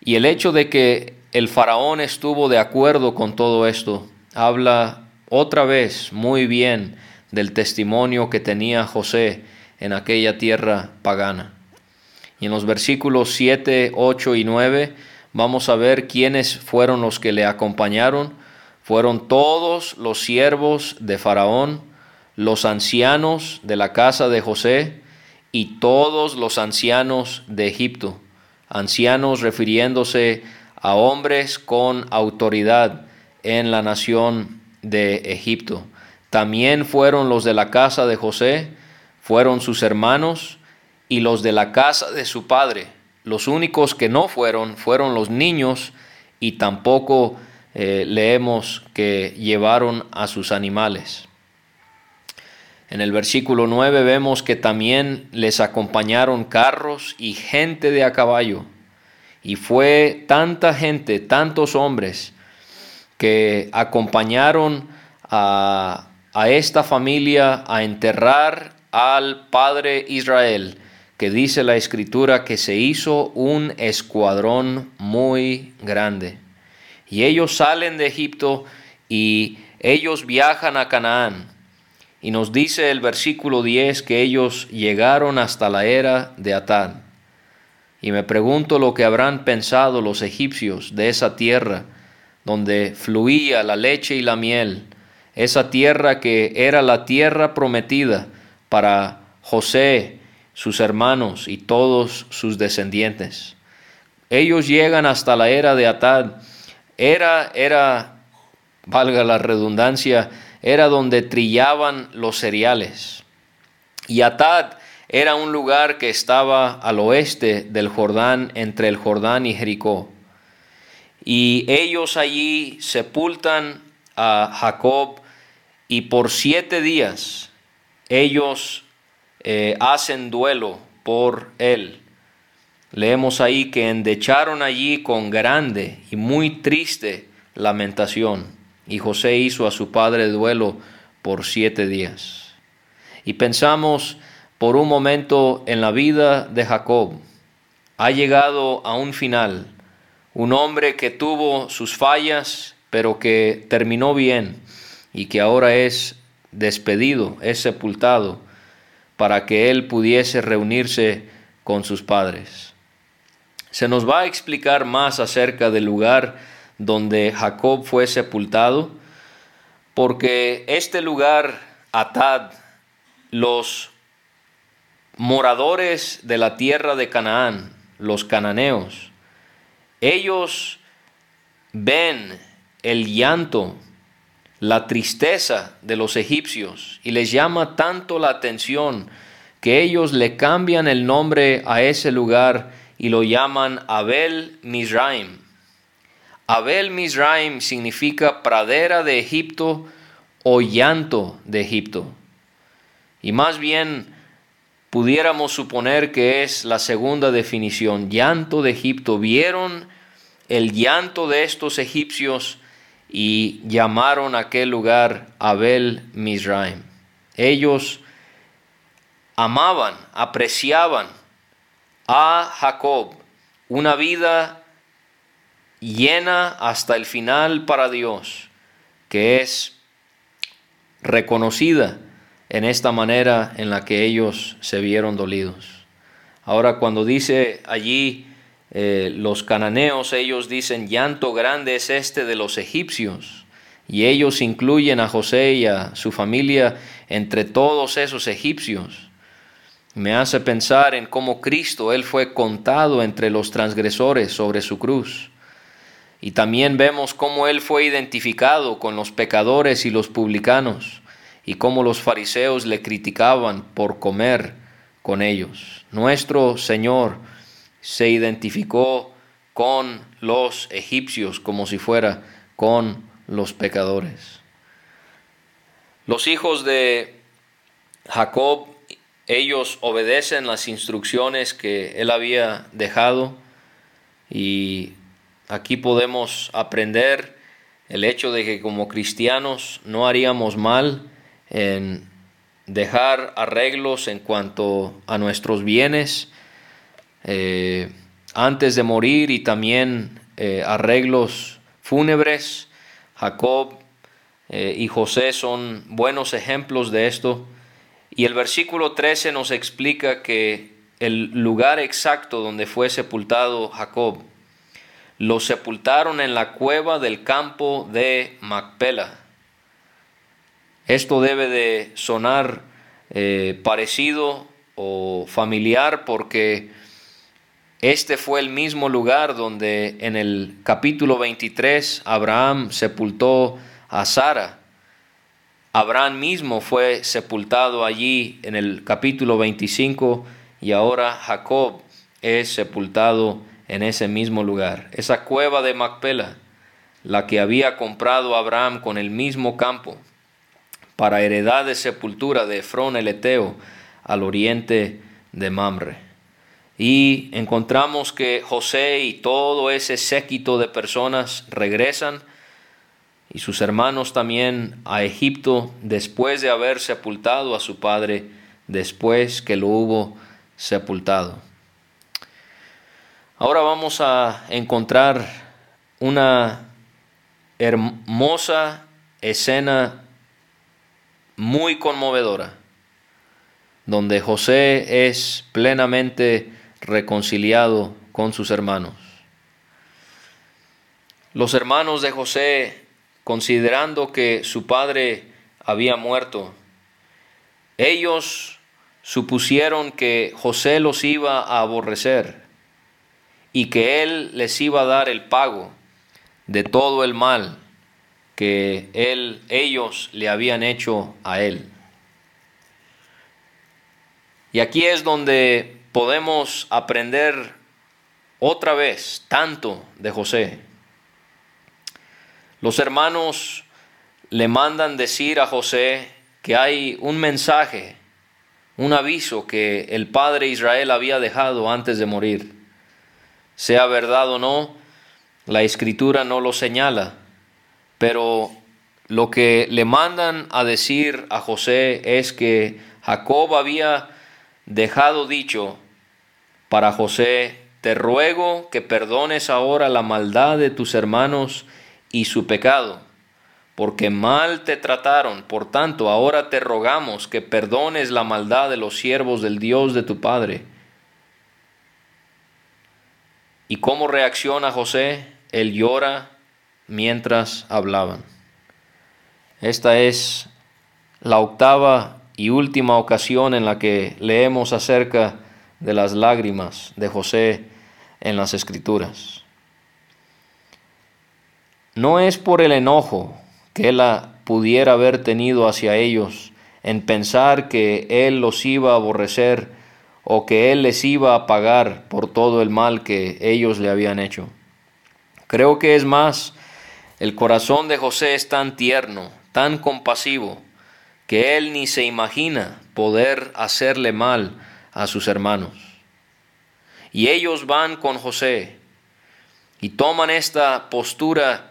y 0.00 0.14
el 0.14 0.26
hecho 0.26 0.52
de 0.52 0.68
que 0.68 1.21
el 1.32 1.48
faraón 1.48 2.00
estuvo 2.00 2.48
de 2.48 2.58
acuerdo 2.58 3.14
con 3.14 3.34
todo 3.36 3.66
esto, 3.66 4.06
habla 4.34 5.08
otra 5.30 5.64
vez 5.64 6.12
muy 6.12 6.46
bien 6.46 6.96
del 7.30 7.52
testimonio 7.52 8.28
que 8.28 8.38
tenía 8.38 8.86
José 8.86 9.42
en 9.80 9.94
aquella 9.94 10.36
tierra 10.36 10.90
pagana. 11.00 11.54
Y 12.38 12.46
en 12.46 12.52
los 12.52 12.66
versículos 12.66 13.32
7, 13.32 13.92
8 13.94 14.34
y 14.36 14.44
9 14.44 14.94
vamos 15.32 15.70
a 15.70 15.76
ver 15.76 16.06
quiénes 16.06 16.58
fueron 16.58 17.00
los 17.00 17.18
que 17.18 17.32
le 17.32 17.46
acompañaron. 17.46 18.34
Fueron 18.82 19.26
todos 19.26 19.96
los 19.96 20.20
siervos 20.20 20.96
de 21.00 21.16
Faraón, 21.16 21.80
los 22.36 22.66
ancianos 22.66 23.60
de 23.62 23.76
la 23.76 23.92
casa 23.92 24.28
de 24.28 24.40
José 24.42 25.00
y 25.50 25.78
todos 25.78 26.34
los 26.34 26.58
ancianos 26.58 27.42
de 27.46 27.68
Egipto. 27.68 28.20
Ancianos 28.68 29.40
refiriéndose 29.40 30.42
hombres 30.82 31.58
con 31.58 32.06
autoridad 32.10 33.06
en 33.42 33.70
la 33.70 33.82
nación 33.82 34.60
de 34.82 35.16
Egipto. 35.32 35.84
También 36.30 36.84
fueron 36.84 37.28
los 37.28 37.44
de 37.44 37.54
la 37.54 37.70
casa 37.70 38.06
de 38.06 38.16
José, 38.16 38.70
fueron 39.20 39.60
sus 39.60 39.82
hermanos 39.82 40.58
y 41.08 41.20
los 41.20 41.42
de 41.42 41.52
la 41.52 41.72
casa 41.72 42.10
de 42.10 42.24
su 42.24 42.46
padre. 42.46 42.86
Los 43.24 43.46
únicos 43.46 43.94
que 43.94 44.08
no 44.08 44.28
fueron 44.28 44.76
fueron 44.76 45.14
los 45.14 45.30
niños 45.30 45.92
y 46.40 46.52
tampoco 46.52 47.36
eh, 47.74 48.04
leemos 48.06 48.82
que 48.94 49.34
llevaron 49.38 50.06
a 50.10 50.26
sus 50.26 50.52
animales. 50.52 51.28
En 52.90 53.00
el 53.00 53.12
versículo 53.12 53.66
9 53.66 54.02
vemos 54.02 54.42
que 54.42 54.56
también 54.56 55.28
les 55.32 55.60
acompañaron 55.60 56.44
carros 56.44 57.14
y 57.16 57.32
gente 57.32 57.90
de 57.90 58.04
a 58.04 58.12
caballo. 58.12 58.66
Y 59.42 59.56
fue 59.56 60.24
tanta 60.28 60.72
gente, 60.72 61.18
tantos 61.18 61.74
hombres, 61.74 62.32
que 63.18 63.68
acompañaron 63.72 64.88
a, 65.28 66.08
esta 66.46 66.82
familia 66.82 67.64
a 67.66 67.82
enterrar 67.82 68.74
al 68.90 69.48
padre 69.48 70.04
Israel, 70.08 70.78
que 71.16 71.30
dice 71.30 71.62
la 71.62 71.76
escritura 71.76 72.44
que 72.44 72.56
se 72.56 72.74
hizo 72.74 73.28
un 73.28 73.74
escuadrón 73.76 74.90
muy 74.98 75.74
grande. 75.82 76.38
Y 77.08 77.24
ellos 77.24 77.56
salen 77.56 77.96
de 77.98 78.06
Egipto 78.06 78.64
y 79.08 79.58
ellos 79.80 80.26
viajan 80.26 80.76
a 80.76 80.88
Canaán. 80.88 81.48
Y 82.20 82.30
nos 82.30 82.52
dice 82.52 82.90
el 82.90 83.00
versículo 83.00 83.62
10 83.62 84.02
que 84.02 84.22
ellos 84.22 84.68
llegaron 84.68 85.38
hasta 85.38 85.68
la 85.68 85.84
era 85.84 86.32
de 86.36 86.54
Atán. 86.54 87.01
Y 88.02 88.12
me 88.12 88.24
pregunto 88.24 88.78
lo 88.78 88.92
que 88.92 89.04
habrán 89.04 89.44
pensado 89.44 90.02
los 90.02 90.20
egipcios 90.20 90.94
de 90.94 91.08
esa 91.08 91.36
tierra 91.36 91.84
donde 92.44 92.94
fluía 92.96 93.62
la 93.62 93.76
leche 93.76 94.16
y 94.16 94.22
la 94.22 94.36
miel, 94.36 94.88
esa 95.34 95.70
tierra 95.70 96.20
que 96.20 96.52
era 96.56 96.82
la 96.82 97.04
tierra 97.04 97.54
prometida, 97.54 98.26
para 98.68 99.20
José, 99.42 100.18
sus 100.54 100.80
hermanos 100.80 101.46
y 101.46 101.58
todos 101.58 102.26
sus 102.30 102.58
descendientes. 102.58 103.56
Ellos 104.30 104.66
llegan 104.66 105.06
hasta 105.06 105.36
la 105.36 105.50
era 105.50 105.74
de 105.74 105.86
Atad. 105.86 106.36
Era, 106.96 107.52
era 107.54 108.22
valga 108.86 109.24
la 109.24 109.38
redundancia, 109.38 110.30
era 110.62 110.86
donde 110.86 111.22
trillaban 111.22 112.08
los 112.14 112.38
cereales. 112.38 113.24
Y 114.08 114.22
Atad 114.22 114.72
era 115.12 115.34
un 115.34 115.52
lugar 115.52 115.98
que 115.98 116.08
estaba 116.08 116.72
al 116.72 116.98
oeste 116.98 117.64
del 117.64 117.88
Jordán, 117.88 118.50
entre 118.54 118.88
el 118.88 118.96
Jordán 118.96 119.44
y 119.44 119.52
Jericó. 119.52 120.10
Y 121.22 121.66
ellos 121.68 122.16
allí 122.16 122.78
sepultan 122.80 123.82
a 124.16 124.50
Jacob 124.54 125.20
y 125.86 126.02
por 126.02 126.30
siete 126.30 126.80
días 126.80 127.50
ellos 128.08 128.84
eh, 129.40 129.76
hacen 129.80 130.30
duelo 130.30 130.78
por 131.02 131.50
él. 131.58 132.00
Leemos 132.90 133.42
ahí 133.42 133.70
que 133.70 133.90
endecharon 133.90 134.62
allí 134.62 135.02
con 135.02 135.28
grande 135.28 135.98
y 136.10 136.16
muy 136.16 136.62
triste 136.62 137.28
lamentación, 137.54 138.46
y 138.86 138.98
José 138.98 139.36
hizo 139.36 139.66
a 139.66 139.70
su 139.70 139.90
padre 139.90 140.28
duelo 140.28 140.78
por 141.20 141.44
siete 141.44 141.86
días. 141.86 142.54
Y 143.24 143.34
pensamos 143.34 144.18
por 144.62 144.76
un 144.76 144.86
momento 144.86 145.64
en 145.66 145.80
la 145.80 145.90
vida 145.90 146.44
de 146.44 146.64
Jacob. 146.64 147.14
Ha 147.96 148.12
llegado 148.12 148.86
a 148.86 148.94
un 148.94 149.12
final, 149.12 149.66
un 150.34 150.52
hombre 150.52 150.94
que 150.94 151.10
tuvo 151.10 151.68
sus 151.68 151.96
fallas, 151.96 152.76
pero 152.88 153.18
que 153.18 153.66
terminó 153.68 154.14
bien 154.14 154.62
y 155.12 155.26
que 155.26 155.40
ahora 155.40 155.74
es 155.74 156.14
despedido, 156.52 157.38
es 157.40 157.58
sepultado, 157.58 158.38
para 159.16 159.46
que 159.46 159.68
él 159.68 159.88
pudiese 159.88 160.40
reunirse 160.40 161.28
con 161.64 161.82
sus 161.82 162.04
padres. 162.04 162.72
Se 163.72 163.88
nos 163.88 164.08
va 164.08 164.20
a 164.20 164.26
explicar 164.26 164.84
más 164.84 165.18
acerca 165.18 165.72
del 165.72 165.86
lugar 165.86 166.36
donde 166.78 167.32
Jacob 167.32 167.84
fue 167.84 168.06
sepultado, 168.06 168.92
porque 169.92 170.64
este 170.68 171.02
lugar, 171.02 171.58
Atad, 171.90 172.52
los 173.32 173.91
moradores 175.16 176.20
de 176.22 176.38
la 176.38 176.56
tierra 176.56 176.96
de 176.96 177.08
Canaán, 177.08 177.72
los 177.98 178.24
cananeos, 178.24 179.12
ellos 180.00 180.80
ven 181.72 182.38
el 182.82 183.06
llanto, 183.06 183.76
la 184.58 184.86
tristeza 184.86 185.76
de 185.82 185.96
los 185.96 186.16
egipcios 186.16 187.00
y 187.02 187.10
les 187.12 187.30
llama 187.30 187.76
tanto 187.76 188.18
la 188.18 188.30
atención 188.30 189.10
que 189.60 189.80
ellos 189.80 190.12
le 190.12 190.36
cambian 190.36 190.88
el 190.88 191.06
nombre 191.06 191.62
a 191.66 191.82
ese 191.82 192.10
lugar 192.10 192.72
y 192.98 193.08
lo 193.08 193.22
llaman 193.22 193.80
Abel 193.88 194.58
Mizraim. 194.62 195.38
Abel 196.46 196.90
Mizraim 196.90 197.60
significa 197.60 198.42
pradera 198.42 199.04
de 199.04 199.18
Egipto 199.18 199.86
o 200.42 200.60
llanto 200.60 201.40
de 201.44 201.60
Egipto. 201.60 202.12
Y 203.22 203.32
más 203.32 203.58
bien 203.58 204.11
pudiéramos 204.92 205.52
suponer 205.54 206.12
que 206.12 206.42
es 206.42 206.66
la 206.66 206.78
segunda 206.78 207.30
definición, 207.30 208.10
llanto 208.10 208.60
de 208.60 208.72
Egipto. 208.72 209.18
Vieron 209.18 209.88
el 210.50 210.72
llanto 210.72 211.28
de 211.28 211.44
estos 211.44 211.78
egipcios 211.78 212.58
y 213.08 213.62
llamaron 213.66 214.34
aquel 214.34 214.68
lugar 214.68 215.28
Abel 215.38 216.02
Mizraim. 216.12 216.82
Ellos 217.36 218.00
amaban, 219.34 219.94
apreciaban 220.12 221.06
a 222.06 222.52
Jacob, 222.54 223.14
una 223.70 223.96
vida 223.96 224.62
llena 225.80 226.48
hasta 226.48 226.96
el 226.96 227.06
final 227.06 227.64
para 227.64 227.88
Dios, 227.88 228.50
que 229.08 229.40
es 229.40 229.74
reconocida 231.00 231.98
en 232.52 232.64
esta 232.64 232.92
manera 232.92 233.54
en 233.56 233.70
la 233.70 233.86
que 233.86 234.04
ellos 234.04 234.58
se 234.60 234.82
vieron 234.82 235.16
dolidos. 235.16 235.86
Ahora 236.44 236.78
cuando 236.78 237.06
dice 237.06 237.62
allí 237.66 238.26
eh, 238.70 239.10
los 239.16 239.42
cananeos, 239.42 240.12
ellos 240.12 240.50
dicen, 240.50 240.86
llanto 240.86 241.32
grande 241.32 241.76
es 241.76 241.88
este 241.88 242.26
de 242.26 242.36
los 242.36 242.58
egipcios, 242.58 243.46
y 243.88 244.04
ellos 244.04 244.42
incluyen 244.42 245.00
a 245.00 245.08
José 245.08 245.54
y 245.54 245.64
a 245.64 245.96
su 245.96 246.12
familia 246.12 246.76
entre 247.08 247.44
todos 247.44 247.96
esos 247.96 248.26
egipcios. 248.26 249.08
Me 249.94 250.14
hace 250.14 250.38
pensar 250.38 250.94
en 250.94 251.06
cómo 251.06 251.40
Cristo, 251.40 251.94
Él 251.94 252.04
fue 252.04 252.34
contado 252.34 253.02
entre 253.02 253.30
los 253.30 253.50
transgresores 253.50 254.30
sobre 254.30 254.60
su 254.60 254.78
cruz. 254.78 255.30
Y 256.20 256.32
también 256.32 256.76
vemos 256.76 257.14
cómo 257.14 257.48
Él 257.48 257.62
fue 257.62 257.84
identificado 257.86 258.78
con 258.78 258.94
los 258.94 259.10
pecadores 259.10 259.86
y 259.86 259.90
los 259.90 260.08
publicanos, 260.08 261.01
y 261.44 261.54
cómo 261.54 261.82
los 261.82 262.00
fariseos 262.00 262.66
le 262.66 262.82
criticaban 262.82 263.64
por 263.74 263.98
comer 263.98 264.54
con 265.02 265.22
ellos. 265.22 265.84
Nuestro 265.90 266.56
Señor 266.56 267.16
se 267.80 268.08
identificó 268.08 269.12
con 269.52 270.00
los 270.20 270.68
egipcios 270.70 271.40
como 271.40 271.66
si 271.66 271.78
fuera 271.78 272.22
con 272.56 273.02
los 273.26 273.52
pecadores. 273.52 274.40
Los 276.06 276.26
hijos 276.26 276.64
de 276.64 277.20
Jacob 278.08 278.66
ellos 279.26 279.78
obedecen 279.80 280.46
las 280.46 280.68
instrucciones 280.68 281.54
que 281.54 282.00
él 282.00 282.10
había 282.10 282.66
dejado 282.72 283.36
y 284.28 284.94
aquí 285.48 285.76
podemos 285.76 286.50
aprender 286.52 287.36
el 287.88 288.04
hecho 288.04 288.32
de 288.32 288.44
que 288.44 288.60
como 288.60 288.88
cristianos 288.88 289.80
no 289.84 290.08
haríamos 290.08 290.56
mal 290.56 291.10
en 291.52 292.08
dejar 292.66 293.34
arreglos 293.36 294.08
en 294.08 294.18
cuanto 294.18 295.00
a 295.06 295.18
nuestros 295.18 295.62
bienes 295.62 296.32
eh, 297.24 297.92
antes 298.34 298.74
de 298.74 298.82
morir 298.82 299.30
y 299.30 299.40
también 299.40 300.20
eh, 300.36 300.64
arreglos 300.66 301.60
fúnebres. 301.82 302.68
Jacob 303.14 303.78
eh, 304.48 304.74
y 304.76 304.88
José 304.88 305.32
son 305.32 305.84
buenos 305.88 306.34
ejemplos 306.34 306.90
de 306.90 307.06
esto. 307.06 307.46
Y 308.10 308.24
el 308.24 308.34
versículo 308.34 308.92
13 308.92 309.32
nos 309.32 309.50
explica 309.50 310.22
que 310.22 310.72
el 310.98 311.30
lugar 311.32 311.78
exacto 311.78 312.40
donde 312.40 312.66
fue 312.66 312.88
sepultado 312.88 313.68
Jacob, 313.68 314.22
lo 315.18 315.40
sepultaron 315.40 316.20
en 316.20 316.34
la 316.34 316.52
cueva 316.52 316.98
del 316.98 317.22
campo 317.22 317.88
de 317.92 318.38
Macpela. 318.40 319.21
Esto 320.86 321.20
debe 321.20 321.48
de 321.48 321.92
sonar 321.94 322.62
eh, 323.10 323.60
parecido 323.62 324.46
o 324.74 325.26
familiar 325.28 326.04
porque 326.04 326.70
este 327.80 328.16
fue 328.16 328.40
el 328.40 328.48
mismo 328.48 328.88
lugar 328.88 329.36
donde 329.36 329.96
en 330.00 330.16
el 330.16 330.56
capítulo 330.64 331.18
23 331.18 332.02
Abraham 332.04 332.70
sepultó 332.70 333.58
a 333.88 334.04
Sara 334.04 334.62
Abraham 335.74 336.18
mismo 336.18 336.60
fue 336.60 337.02
sepultado 337.02 337.86
allí 337.86 338.38
en 338.42 338.56
el 338.56 338.84
capítulo 338.84 339.38
25 339.38 340.26
y 340.60 340.72
ahora 340.72 341.12
Jacob 341.12 341.80
es 342.20 342.52
sepultado 342.52 343.40
en 343.68 343.82
ese 343.82 344.06
mismo 344.06 344.44
lugar. 344.44 344.90
Esa 344.92 345.24
cueva 345.24 345.62
de 345.62 345.72
Macpela, 345.72 346.36
la 347.04 347.26
que 347.26 347.40
había 347.40 347.78
comprado 347.78 348.36
Abraham 348.36 348.82
con 348.82 348.98
el 348.98 349.08
mismo 349.08 349.56
campo 349.56 349.96
para 351.02 351.22
heredad 351.22 351.64
de 351.64 351.74
sepultura 351.74 352.46
de 352.46 352.58
Efrón 352.58 352.94
el 352.94 353.08
Eteo 353.08 353.56
al 354.04 354.22
oriente 354.22 355.02
de 355.32 355.50
Mamre. 355.50 355.96
Y 356.78 357.28
encontramos 357.32 358.12
que 358.12 358.40
José 358.40 359.00
y 359.00 359.14
todo 359.14 359.72
ese 359.72 359.96
séquito 359.96 360.58
de 360.58 360.68
personas 360.68 361.44
regresan 361.50 362.22
y 363.34 363.40
sus 363.40 363.62
hermanos 363.62 364.12
también 364.12 364.80
a 364.84 365.02
Egipto 365.02 365.74
después 365.82 366.40
de 366.40 366.50
haber 366.50 366.78
sepultado 366.78 367.56
a 367.56 367.58
su 367.58 367.80
padre, 367.80 368.30
después 368.68 369.42
que 369.42 369.56
lo 369.56 369.66
hubo 369.66 370.16
sepultado. 370.54 371.40
Ahora 373.38 373.62
vamos 373.62 374.00
a 374.00 374.44
encontrar 374.50 375.26
una 375.98 376.68
hermosa 377.58 378.84
escena 379.20 380.01
muy 381.42 381.80
conmovedora, 381.80 382.54
donde 383.84 384.20
José 384.20 385.08
es 385.08 385.44
plenamente 385.50 386.52
reconciliado 386.80 387.96
con 388.12 388.32
sus 388.32 388.52
hermanos. 388.52 388.94
Los 391.34 391.54
hermanos 391.54 392.00
de 392.00 392.12
José 392.12 392.86
considerando 393.24 394.12
que 394.12 394.44
su 394.44 394.68
padre 394.68 395.32
había 395.58 395.96
muerto. 395.96 396.54
Ellos 397.76 398.60
supusieron 399.02 399.90
que 399.90 400.32
José 400.36 400.78
los 400.78 401.02
iba 401.02 401.40
a 401.40 401.58
aborrecer 401.58 402.40
y 403.52 403.66
que 403.66 404.04
él 404.04 404.30
les 404.34 404.60
iba 404.60 404.82
a 404.82 404.86
dar 404.86 405.08
el 405.08 405.24
pago 405.24 405.72
de 406.46 406.62
todo 406.62 407.02
el 407.02 407.14
mal 407.14 407.61
que 408.34 408.88
él, 408.94 409.42
ellos 409.48 410.10
le 410.12 410.28
habían 410.28 410.62
hecho 410.62 411.14
a 411.24 411.40
él. 411.40 411.68
Y 414.52 414.60
aquí 414.60 414.84
es 414.84 415.04
donde 415.04 415.78
podemos 415.92 416.66
aprender 416.70 417.54
otra 418.38 418.74
vez 418.74 419.24
tanto 419.28 419.84
de 419.98 420.10
José. 420.10 420.60
Los 422.60 422.78
hermanos 422.78 423.64
le 424.30 424.48
mandan 424.48 424.96
decir 424.96 425.40
a 425.40 425.46
José 425.46 426.08
que 426.42 426.56
hay 426.56 426.96
un 427.00 427.18
mensaje, 427.18 427.96
un 428.76 428.92
aviso 428.92 429.46
que 429.46 429.86
el 429.90 430.08
padre 430.08 430.48
Israel 430.48 430.90
había 430.90 431.20
dejado 431.20 431.70
antes 431.70 431.98
de 431.98 432.06
morir. 432.06 432.54
Sea 433.56 433.86
verdad 433.86 434.30
o 434.30 434.38
no, 434.38 434.74
la 435.46 435.62
escritura 435.62 436.24
no 436.24 436.40
lo 436.40 436.52
señala, 436.52 437.14
pero 438.02 438.50
lo 439.06 439.30
que 439.30 439.68
le 439.70 439.84
mandan 439.84 440.48
a 440.50 440.64
decir 440.64 441.24
a 441.30 441.38
José 441.38 442.18
es 442.18 442.32
que 442.32 442.80
Jacob 443.00 443.54
había 443.54 444.08
dejado 444.66 445.28
dicho 445.28 445.78
para 446.68 446.90
José, 446.90 447.60
te 447.80 447.94
ruego 447.94 448.70
que 448.70 448.82
perdones 448.82 449.50
ahora 449.50 449.88
la 449.88 450.02
maldad 450.02 450.58
de 450.58 450.70
tus 450.70 450.96
hermanos 450.96 451.64
y 452.10 452.24
su 452.24 452.48
pecado, 452.48 453.02
porque 453.76 454.10
mal 454.10 454.64
te 454.64 454.76
trataron, 454.76 455.44
por 455.44 455.70
tanto 455.70 456.10
ahora 456.10 456.50
te 456.50 456.58
rogamos 456.58 457.28
que 457.28 457.40
perdones 457.40 458.10
la 458.10 458.24
maldad 458.24 458.68
de 458.68 458.78
los 458.78 458.96
siervos 458.96 459.42
del 459.42 459.60
Dios 459.60 459.94
de 459.94 460.02
tu 460.02 460.20
Padre. 460.20 460.64
¿Y 463.68 463.76
cómo 463.76 464.08
reacciona 464.08 464.72
José? 464.72 465.24
Él 465.52 465.72
llora 465.72 466.31
mientras 466.92 467.64
hablaban. 467.70 468.22
Esta 469.62 469.98
es 469.98 470.50
la 471.20 471.38
octava 471.38 472.18
y 472.36 472.50
última 472.50 472.98
ocasión 472.98 473.54
en 473.54 473.64
la 473.64 473.78
que 473.78 474.14
leemos 474.20 474.74
acerca 474.74 475.36
de 475.80 475.94
las 475.94 476.12
lágrimas 476.12 476.92
de 476.96 477.08
José 477.08 477.64
en 478.20 478.36
las 478.36 478.52
escrituras. 478.52 479.42
No 481.94 482.20
es 482.20 482.36
por 482.36 482.60
el 482.60 482.72
enojo 482.72 483.38
que 483.72 483.88
él 483.88 484.02
pudiera 484.44 484.92
haber 484.92 485.24
tenido 485.24 485.68
hacia 485.68 485.96
ellos 485.96 486.52
en 486.82 487.00
pensar 487.00 487.68
que 487.68 488.06
él 488.10 488.42
los 488.42 488.66
iba 488.66 488.92
a 488.92 488.96
aborrecer 488.96 489.70
o 490.24 490.44
que 490.44 490.72
él 490.72 490.82
les 490.82 491.04
iba 491.06 491.34
a 491.34 491.46
pagar 491.46 492.04
por 492.08 492.30
todo 492.30 492.60
el 492.60 492.68
mal 492.68 493.02
que 493.02 493.38
ellos 493.40 493.78
le 493.78 493.88
habían 493.88 494.18
hecho. 494.18 494.50
Creo 495.46 495.78
que 495.78 495.96
es 495.96 496.04
más, 496.04 496.54
el 497.22 497.36
corazón 497.36 497.86
de 497.86 497.98
José 497.98 498.34
es 498.34 498.48
tan 498.48 498.74
tierno, 498.74 499.30
tan 499.52 499.78
compasivo, 499.78 500.60
que 501.28 501.56
él 501.56 501.72
ni 501.72 501.86
se 501.86 502.02
imagina 502.02 502.80
poder 502.94 503.52
hacerle 503.54 504.10
mal 504.10 504.56
a 504.90 505.06
sus 505.06 505.28
hermanos. 505.28 505.70
Y 507.12 507.28
ellos 507.28 507.68
van 507.68 507.94
con 507.94 508.18
José 508.18 508.74
y 509.80 509.90
toman 509.90 510.30
esta 510.30 510.90
postura 510.90 511.70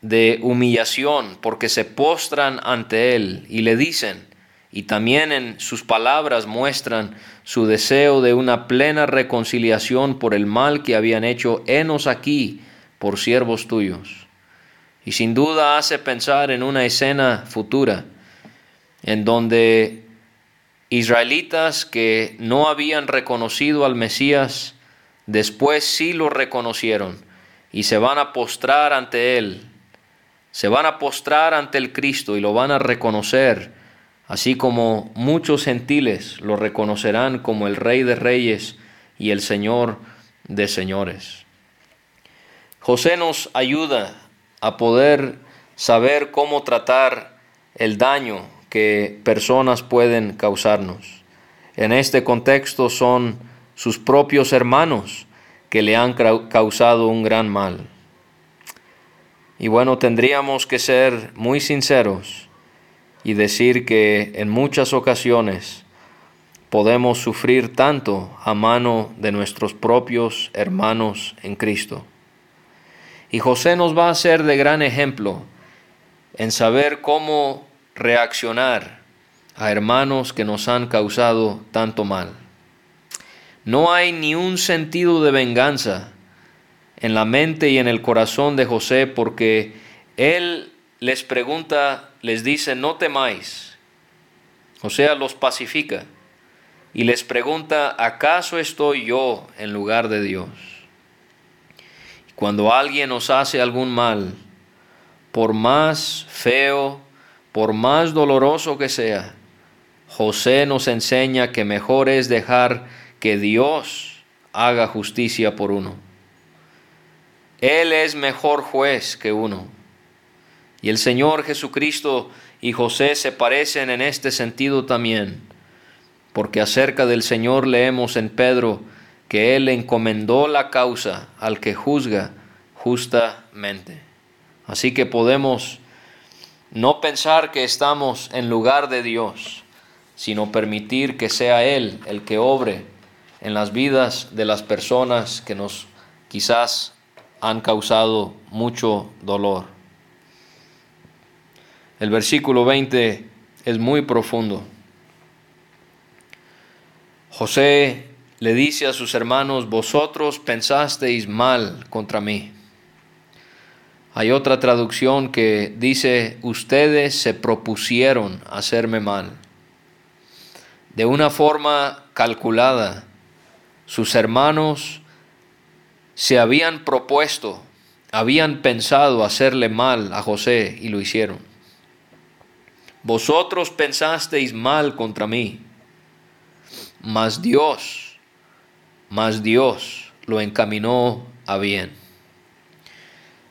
de 0.00 0.38
humillación 0.42 1.38
porque 1.40 1.68
se 1.68 1.84
postran 1.84 2.60
ante 2.62 3.16
él 3.16 3.46
y 3.48 3.62
le 3.62 3.74
dicen, 3.74 4.28
y 4.70 4.84
también 4.84 5.32
en 5.32 5.58
sus 5.58 5.82
palabras 5.82 6.46
muestran 6.46 7.16
su 7.42 7.66
deseo 7.66 8.20
de 8.20 8.32
una 8.32 8.68
plena 8.68 9.06
reconciliación 9.06 10.20
por 10.20 10.34
el 10.34 10.46
mal 10.46 10.84
que 10.84 10.94
habían 10.94 11.24
hecho 11.24 11.64
enos 11.66 12.06
aquí 12.06 12.60
por 13.00 13.18
siervos 13.18 13.66
tuyos. 13.66 14.27
Y 15.08 15.12
sin 15.12 15.32
duda 15.32 15.78
hace 15.78 15.98
pensar 15.98 16.50
en 16.50 16.62
una 16.62 16.84
escena 16.84 17.44
futura 17.46 18.04
en 19.02 19.24
donde 19.24 20.04
israelitas 20.90 21.86
que 21.86 22.36
no 22.40 22.68
habían 22.68 23.08
reconocido 23.08 23.86
al 23.86 23.94
Mesías, 23.94 24.74
después 25.24 25.84
sí 25.84 26.12
lo 26.12 26.28
reconocieron 26.28 27.24
y 27.72 27.84
se 27.84 27.96
van 27.96 28.18
a 28.18 28.34
postrar 28.34 28.92
ante 28.92 29.38
Él, 29.38 29.70
se 30.50 30.68
van 30.68 30.84
a 30.84 30.98
postrar 30.98 31.54
ante 31.54 31.78
el 31.78 31.94
Cristo 31.94 32.36
y 32.36 32.42
lo 32.42 32.52
van 32.52 32.70
a 32.70 32.78
reconocer, 32.78 33.72
así 34.26 34.56
como 34.56 35.10
muchos 35.14 35.64
gentiles 35.64 36.38
lo 36.42 36.56
reconocerán 36.56 37.38
como 37.38 37.66
el 37.66 37.76
Rey 37.76 38.02
de 38.02 38.14
Reyes 38.14 38.76
y 39.18 39.30
el 39.30 39.40
Señor 39.40 39.96
de 40.48 40.68
Señores. 40.68 41.46
José 42.80 43.16
nos 43.16 43.48
ayuda 43.54 44.27
a 44.60 44.76
poder 44.76 45.38
saber 45.76 46.30
cómo 46.30 46.62
tratar 46.62 47.38
el 47.74 47.98
daño 47.98 48.46
que 48.68 49.20
personas 49.24 49.82
pueden 49.82 50.34
causarnos. 50.34 51.22
En 51.76 51.92
este 51.92 52.24
contexto 52.24 52.90
son 52.90 53.38
sus 53.74 53.98
propios 53.98 54.52
hermanos 54.52 55.26
que 55.70 55.82
le 55.82 55.96
han 55.96 56.14
causado 56.48 57.08
un 57.08 57.22
gran 57.22 57.48
mal. 57.48 57.86
Y 59.58 59.68
bueno, 59.68 59.98
tendríamos 59.98 60.66
que 60.66 60.78
ser 60.78 61.32
muy 61.34 61.60
sinceros 61.60 62.48
y 63.24 63.34
decir 63.34 63.84
que 63.84 64.32
en 64.34 64.48
muchas 64.48 64.92
ocasiones 64.92 65.84
podemos 66.70 67.18
sufrir 67.18 67.74
tanto 67.74 68.36
a 68.44 68.54
mano 68.54 69.12
de 69.16 69.32
nuestros 69.32 69.74
propios 69.74 70.50
hermanos 70.54 71.34
en 71.42 71.56
Cristo. 71.56 72.04
Y 73.30 73.40
José 73.40 73.76
nos 73.76 73.96
va 73.96 74.08
a 74.08 74.14
ser 74.14 74.42
de 74.42 74.56
gran 74.56 74.82
ejemplo 74.82 75.42
en 76.34 76.50
saber 76.52 77.00
cómo 77.00 77.66
reaccionar 77.94 79.00
a 79.56 79.70
hermanos 79.70 80.32
que 80.32 80.44
nos 80.44 80.68
han 80.68 80.86
causado 80.86 81.60
tanto 81.72 82.04
mal. 82.04 82.30
No 83.64 83.92
hay 83.92 84.12
ni 84.12 84.34
un 84.34 84.56
sentido 84.56 85.22
de 85.22 85.30
venganza 85.30 86.12
en 86.96 87.14
la 87.14 87.24
mente 87.24 87.68
y 87.68 87.78
en 87.78 87.88
el 87.88 88.00
corazón 88.00 88.56
de 88.56 88.64
José 88.64 89.06
porque 89.06 89.74
él 90.16 90.72
les 91.00 91.22
pregunta, 91.22 92.10
les 92.22 92.44
dice, 92.44 92.74
no 92.74 92.96
temáis. 92.96 93.76
O 94.82 94.90
sea, 94.90 95.14
los 95.16 95.34
pacifica 95.34 96.04
y 96.94 97.04
les 97.04 97.24
pregunta, 97.24 97.94
¿acaso 97.98 98.58
estoy 98.58 99.04
yo 99.04 99.46
en 99.58 99.72
lugar 99.72 100.08
de 100.08 100.22
Dios? 100.22 100.48
Cuando 102.38 102.72
alguien 102.72 103.08
nos 103.08 103.30
hace 103.30 103.60
algún 103.60 103.90
mal, 103.90 104.32
por 105.32 105.54
más 105.54 106.24
feo, 106.28 107.00
por 107.50 107.72
más 107.72 108.14
doloroso 108.14 108.78
que 108.78 108.88
sea, 108.88 109.34
José 110.06 110.64
nos 110.64 110.86
enseña 110.86 111.50
que 111.50 111.64
mejor 111.64 112.08
es 112.08 112.28
dejar 112.28 112.86
que 113.18 113.38
Dios 113.38 114.22
haga 114.52 114.86
justicia 114.86 115.56
por 115.56 115.72
uno. 115.72 115.96
Él 117.60 117.92
es 117.92 118.14
mejor 118.14 118.62
juez 118.62 119.16
que 119.16 119.32
uno. 119.32 119.66
Y 120.80 120.90
el 120.90 120.98
Señor 120.98 121.42
Jesucristo 121.42 122.30
y 122.60 122.70
José 122.70 123.16
se 123.16 123.32
parecen 123.32 123.90
en 123.90 124.00
este 124.00 124.30
sentido 124.30 124.86
también, 124.86 125.42
porque 126.32 126.60
acerca 126.60 127.04
del 127.04 127.24
Señor 127.24 127.66
leemos 127.66 128.16
en 128.16 128.28
Pedro, 128.28 128.82
que 129.28 129.56
Él 129.56 129.68
encomendó 129.68 130.48
la 130.48 130.70
causa 130.70 131.28
al 131.38 131.60
que 131.60 131.74
juzga 131.74 132.32
justamente. 132.74 134.00
Así 134.66 134.92
que 134.92 135.06
podemos 135.06 135.78
no 136.70 137.00
pensar 137.00 137.50
que 137.50 137.64
estamos 137.64 138.30
en 138.32 138.48
lugar 138.48 138.88
de 138.88 139.02
Dios, 139.02 139.64
sino 140.16 140.50
permitir 140.50 141.16
que 141.16 141.28
sea 141.28 141.64
Él 141.64 142.00
el 142.06 142.22
que 142.22 142.38
obre 142.38 142.84
en 143.40 143.54
las 143.54 143.72
vidas 143.72 144.28
de 144.32 144.44
las 144.44 144.62
personas 144.62 145.40
que 145.40 145.54
nos 145.54 145.86
quizás 146.28 146.94
han 147.40 147.60
causado 147.60 148.34
mucho 148.50 149.10
dolor. 149.22 149.66
El 152.00 152.10
versículo 152.10 152.64
20 152.64 153.28
es 153.64 153.78
muy 153.78 154.02
profundo. 154.02 154.62
José 157.30 158.07
le 158.40 158.54
dice 158.54 158.86
a 158.86 158.92
sus 158.92 159.14
hermanos, 159.14 159.68
vosotros 159.68 160.38
pensasteis 160.38 161.26
mal 161.26 161.86
contra 161.90 162.20
mí. 162.20 162.52
Hay 164.14 164.30
otra 164.30 164.60
traducción 164.60 165.32
que 165.32 165.74
dice, 165.76 166.38
ustedes 166.42 167.20
se 167.20 167.34
propusieron 167.34 168.42
hacerme 168.48 169.00
mal. 169.00 169.32
De 170.94 171.04
una 171.04 171.30
forma 171.30 172.04
calculada, 172.14 173.04
sus 173.86 174.14
hermanos 174.14 175.02
se 176.14 176.38
habían 176.38 176.84
propuesto, 176.84 177.62
habían 178.12 178.62
pensado 178.62 179.24
hacerle 179.24 179.68
mal 179.68 180.12
a 180.12 180.22
José 180.22 180.78
y 180.80 180.88
lo 180.88 181.00
hicieron. 181.00 181.38
Vosotros 183.02 183.70
pensasteis 183.70 184.52
mal 184.52 184.96
contra 184.96 185.26
mí, 185.26 185.60
mas 187.00 187.40
Dios 187.42 188.07
mas 189.10 189.42
Dios 189.42 190.12
lo 190.26 190.40
encaminó 190.40 191.26
a 191.46 191.58
bien. 191.58 191.92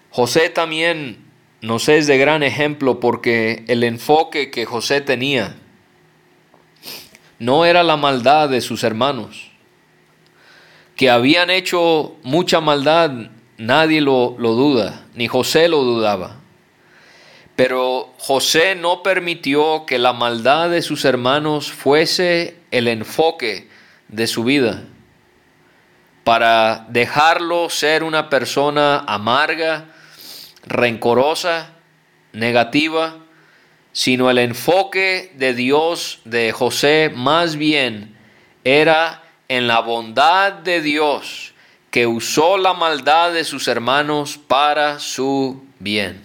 José 0.09 0.49
también 0.49 1.25
nos 1.61 1.89
es 1.89 2.07
de 2.07 2.17
gran 2.17 2.43
ejemplo 2.43 2.99
porque 2.99 3.65
el 3.67 3.83
enfoque 3.83 4.51
que 4.51 4.65
José 4.65 5.01
tenía 5.01 5.55
no 7.39 7.65
era 7.65 7.83
la 7.83 7.97
maldad 7.97 8.49
de 8.49 8.61
sus 8.61 8.83
hermanos, 8.83 9.51
que 10.95 11.09
habían 11.09 11.49
hecho 11.49 12.15
mucha 12.23 12.61
maldad, 12.61 13.11
nadie 13.57 14.01
lo, 14.01 14.35
lo 14.39 14.53
duda, 14.53 15.05
ni 15.13 15.27
José 15.27 15.67
lo 15.67 15.83
dudaba. 15.83 16.37
Pero 17.55 18.13
José 18.19 18.75
no 18.75 19.01
permitió 19.01 19.85
que 19.85 19.97
la 19.97 20.13
maldad 20.13 20.69
de 20.69 20.81
sus 20.81 21.05
hermanos 21.05 21.71
fuese 21.71 22.55
el 22.69 22.87
enfoque 22.87 23.67
de 24.07 24.27
su 24.27 24.43
vida, 24.43 24.83
para 26.27 26.85
dejarlo 26.89 27.69
ser 27.69 28.03
una 28.03 28.29
persona 28.29 28.99
amarga, 29.07 29.85
rencorosa, 30.65 31.69
negativa, 32.33 33.15
sino 33.93 34.29
el 34.29 34.39
enfoque 34.39 35.31
de 35.37 35.53
Dios 35.53 36.19
de 36.25 36.51
José 36.51 37.13
más 37.15 37.55
bien 37.55 38.17
era 38.65 39.23
en 39.47 39.67
la 39.67 39.79
bondad 39.79 40.51
de 40.51 40.81
Dios 40.81 41.53
que 41.91 42.07
usó 42.07 42.57
la 42.57 42.73
maldad 42.73 43.31
de 43.31 43.45
sus 43.45 43.69
hermanos 43.69 44.37
para 44.37 44.99
su 44.99 45.63
bien. 45.79 46.21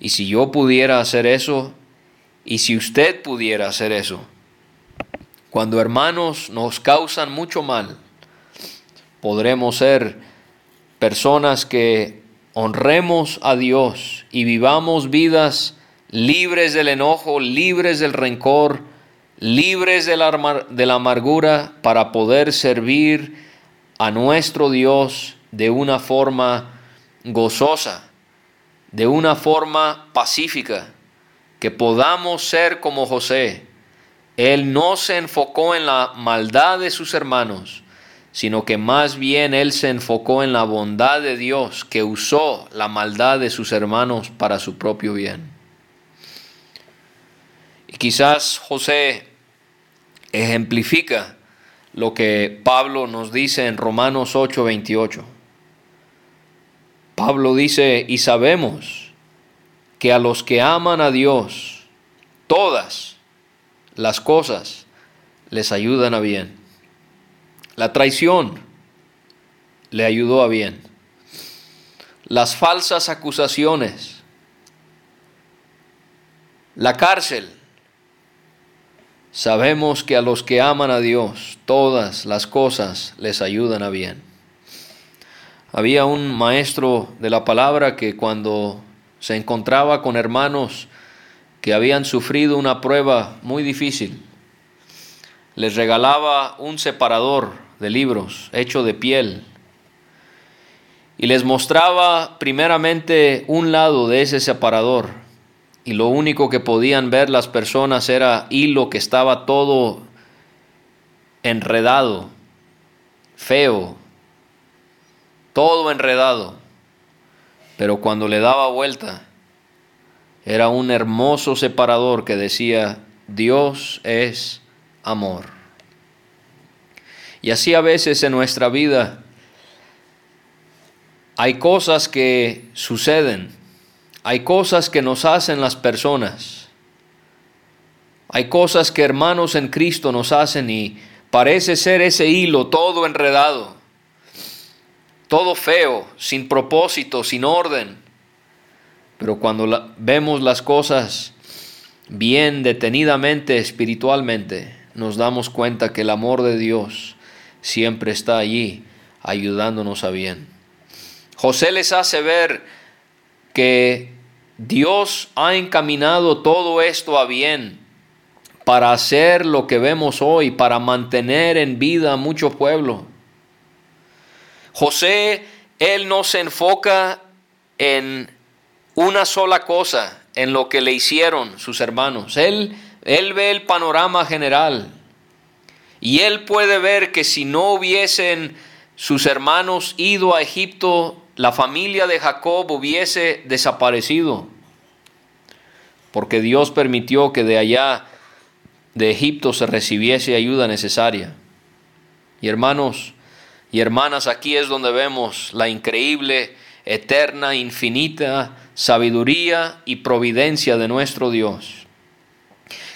Y 0.00 0.08
si 0.08 0.26
yo 0.26 0.50
pudiera 0.50 0.98
hacer 0.98 1.24
eso, 1.24 1.72
y 2.44 2.58
si 2.58 2.76
usted 2.76 3.22
pudiera 3.22 3.68
hacer 3.68 3.92
eso, 3.92 4.26
cuando 5.50 5.80
hermanos 5.80 6.50
nos 6.50 6.80
causan 6.80 7.30
mucho 7.30 7.62
mal, 7.62 7.96
podremos 9.24 9.78
ser 9.78 10.18
personas 10.98 11.64
que 11.64 12.22
honremos 12.52 13.40
a 13.42 13.56
Dios 13.56 14.26
y 14.30 14.44
vivamos 14.44 15.08
vidas 15.08 15.78
libres 16.10 16.74
del 16.74 16.88
enojo, 16.88 17.40
libres 17.40 18.00
del 18.00 18.12
rencor, 18.12 18.82
libres 19.38 20.04
de 20.04 20.18
la, 20.18 20.26
amargura 20.94 21.72
para 21.80 22.12
poder 22.12 22.52
servir 22.52 23.42
a 23.98 24.10
nuestro 24.10 24.68
Dios 24.68 25.38
de 25.52 25.70
una 25.70 26.00
forma 26.00 26.78
gozosa, 27.24 28.10
de 28.92 29.06
una 29.06 29.36
forma 29.36 30.10
pacífica, 30.12 30.88
que 31.60 31.70
podamos 31.70 32.44
ser 32.46 32.78
como 32.80 33.06
José. 33.06 33.66
Él 34.36 34.74
no 34.74 34.98
se 34.98 35.16
enfocó 35.16 35.74
en 35.74 35.86
la 35.86 36.12
maldad 36.14 36.78
de 36.78 36.90
sus 36.90 37.14
hermanos, 37.14 37.83
sino 38.34 38.64
que 38.64 38.78
más 38.78 39.16
bien 39.16 39.54
él 39.54 39.70
se 39.70 39.90
enfocó 39.90 40.42
en 40.42 40.52
la 40.52 40.64
bondad 40.64 41.22
de 41.22 41.36
Dios 41.36 41.84
que 41.84 42.02
usó 42.02 42.68
la 42.72 42.88
maldad 42.88 43.38
de 43.38 43.48
sus 43.48 43.70
hermanos 43.70 44.30
para 44.36 44.58
su 44.58 44.76
propio 44.76 45.14
bien. 45.14 45.52
Y 47.86 47.92
quizás 47.92 48.58
José 48.58 49.28
ejemplifica 50.32 51.36
lo 51.92 52.12
que 52.12 52.60
Pablo 52.64 53.06
nos 53.06 53.30
dice 53.30 53.68
en 53.68 53.76
Romanos 53.76 54.34
8:28. 54.34 55.22
Pablo 57.14 57.54
dice, 57.54 58.04
y 58.08 58.18
sabemos 58.18 59.12
que 60.00 60.12
a 60.12 60.18
los 60.18 60.42
que 60.42 60.60
aman 60.60 61.00
a 61.00 61.12
Dios, 61.12 61.84
todas 62.48 63.16
las 63.94 64.20
cosas 64.20 64.86
les 65.50 65.70
ayudan 65.70 66.14
a 66.14 66.18
bien 66.18 66.63
la 67.76 67.92
traición 67.92 68.60
le 69.90 70.04
ayudó 70.04 70.42
a 70.42 70.48
bien. 70.48 70.80
Las 72.24 72.56
falsas 72.56 73.08
acusaciones, 73.08 74.22
la 76.74 76.96
cárcel. 76.96 77.50
Sabemos 79.30 80.04
que 80.04 80.16
a 80.16 80.22
los 80.22 80.42
que 80.42 80.60
aman 80.60 80.90
a 80.90 81.00
Dios, 81.00 81.58
todas 81.64 82.24
las 82.24 82.46
cosas 82.46 83.14
les 83.18 83.42
ayudan 83.42 83.82
a 83.82 83.90
bien. 83.90 84.22
Había 85.72 86.04
un 86.04 86.32
maestro 86.32 87.12
de 87.18 87.30
la 87.30 87.44
palabra 87.44 87.96
que 87.96 88.16
cuando 88.16 88.80
se 89.18 89.34
encontraba 89.34 90.02
con 90.02 90.16
hermanos 90.16 90.86
que 91.60 91.74
habían 91.74 92.04
sufrido 92.04 92.56
una 92.58 92.80
prueba 92.80 93.38
muy 93.42 93.64
difícil, 93.64 94.22
les 95.56 95.74
regalaba 95.74 96.56
un 96.58 96.78
separador 96.78 97.63
de 97.84 97.90
libros 97.90 98.48
hecho 98.54 98.82
de 98.82 98.94
piel. 98.94 99.44
Y 101.18 101.26
les 101.26 101.44
mostraba 101.44 102.38
primeramente 102.38 103.44
un 103.46 103.72
lado 103.72 104.08
de 104.08 104.22
ese 104.22 104.40
separador. 104.40 105.10
Y 105.84 105.92
lo 105.92 106.08
único 106.08 106.48
que 106.48 106.60
podían 106.60 107.10
ver 107.10 107.28
las 107.28 107.46
personas 107.46 108.08
era 108.08 108.46
hilo 108.48 108.88
que 108.88 108.96
estaba 108.96 109.44
todo 109.44 110.00
enredado, 111.42 112.30
feo, 113.36 113.96
todo 115.52 115.90
enredado. 115.90 116.54
Pero 117.76 117.98
cuando 117.98 118.28
le 118.28 118.40
daba 118.40 118.68
vuelta, 118.68 119.24
era 120.46 120.70
un 120.70 120.90
hermoso 120.90 121.54
separador 121.54 122.24
que 122.24 122.36
decía, 122.36 123.04
Dios 123.28 124.00
es 124.04 124.62
amor. 125.02 125.63
Y 127.44 127.50
así 127.50 127.74
a 127.74 127.82
veces 127.82 128.22
en 128.22 128.32
nuestra 128.32 128.70
vida 128.70 129.22
hay 131.36 131.58
cosas 131.58 132.08
que 132.08 132.70
suceden, 132.72 133.50
hay 134.22 134.40
cosas 134.40 134.88
que 134.88 135.02
nos 135.02 135.26
hacen 135.26 135.60
las 135.60 135.76
personas, 135.76 136.70
hay 138.30 138.48
cosas 138.48 138.90
que 138.90 139.02
hermanos 139.02 139.56
en 139.56 139.68
Cristo 139.68 140.10
nos 140.10 140.32
hacen 140.32 140.70
y 140.70 140.96
parece 141.30 141.76
ser 141.76 142.00
ese 142.00 142.28
hilo 142.28 142.68
todo 142.68 143.04
enredado, 143.04 143.76
todo 145.28 145.54
feo, 145.54 146.06
sin 146.16 146.48
propósito, 146.48 147.24
sin 147.24 147.44
orden. 147.44 147.98
Pero 149.18 149.38
cuando 149.38 149.92
vemos 149.98 150.40
las 150.40 150.62
cosas 150.62 151.34
bien 152.08 152.62
detenidamente 152.62 153.58
espiritualmente, 153.58 154.74
nos 154.94 155.18
damos 155.18 155.50
cuenta 155.50 155.92
que 155.92 156.00
el 156.00 156.08
amor 156.08 156.40
de 156.40 156.56
Dios 156.56 157.13
siempre 157.64 158.12
está 158.12 158.36
allí 158.36 158.84
ayudándonos 159.22 160.04
a 160.04 160.10
bien. 160.10 160.46
José 161.34 161.72
les 161.72 161.92
hace 161.92 162.20
ver 162.20 162.62
que 163.54 164.12
Dios 164.58 165.30
ha 165.34 165.54
encaminado 165.54 166.42
todo 166.42 166.82
esto 166.82 167.18
a 167.18 167.24
bien 167.24 167.80
para 168.64 168.92
hacer 168.92 169.46
lo 169.46 169.66
que 169.66 169.78
vemos 169.78 170.20
hoy, 170.20 170.50
para 170.50 170.78
mantener 170.78 171.56
en 171.56 171.78
vida 171.78 172.12
a 172.12 172.16
mucho 172.16 172.50
pueblo. 172.50 173.06
José, 174.74 175.44
él 175.78 176.06
no 176.06 176.22
se 176.22 176.40
enfoca 176.40 177.22
en 177.78 178.30
una 178.94 179.24
sola 179.24 179.60
cosa, 179.60 180.22
en 180.34 180.52
lo 180.52 180.68
que 180.68 180.82
le 180.82 180.92
hicieron 180.92 181.58
sus 181.58 181.80
hermanos. 181.80 182.36
Él, 182.36 182.76
él 183.04 183.32
ve 183.32 183.50
el 183.50 183.62
panorama 183.62 184.26
general. 184.26 184.92
Y 186.04 186.20
él 186.20 186.44
puede 186.44 186.78
ver 186.78 187.12
que 187.12 187.24
si 187.24 187.46
no 187.46 187.72
hubiesen 187.72 188.54
sus 188.94 189.24
hermanos 189.24 189.94
ido 189.96 190.36
a 190.36 190.42
Egipto, 190.42 191.16
la 191.34 191.50
familia 191.50 192.06
de 192.06 192.20
Jacob 192.20 192.70
hubiese 192.70 193.42
desaparecido. 193.46 194.46
Porque 196.12 196.42
Dios 196.42 196.70
permitió 196.70 197.32
que 197.32 197.42
de 197.42 197.56
allá, 197.56 198.04
de 198.92 199.12
Egipto, 199.12 199.54
se 199.54 199.64
recibiese 199.64 200.36
ayuda 200.36 200.68
necesaria. 200.68 201.32
Y 202.42 202.48
hermanos 202.48 203.14
y 203.72 203.80
hermanas, 203.80 204.26
aquí 204.26 204.56
es 204.56 204.68
donde 204.68 204.92
vemos 204.92 205.54
la 205.54 205.70
increíble, 205.70 206.54
eterna, 206.84 207.54
infinita 207.54 208.58
sabiduría 208.74 209.80
y 209.86 209.96
providencia 209.96 210.76
de 210.76 210.86
nuestro 210.86 211.30
Dios 211.30 211.83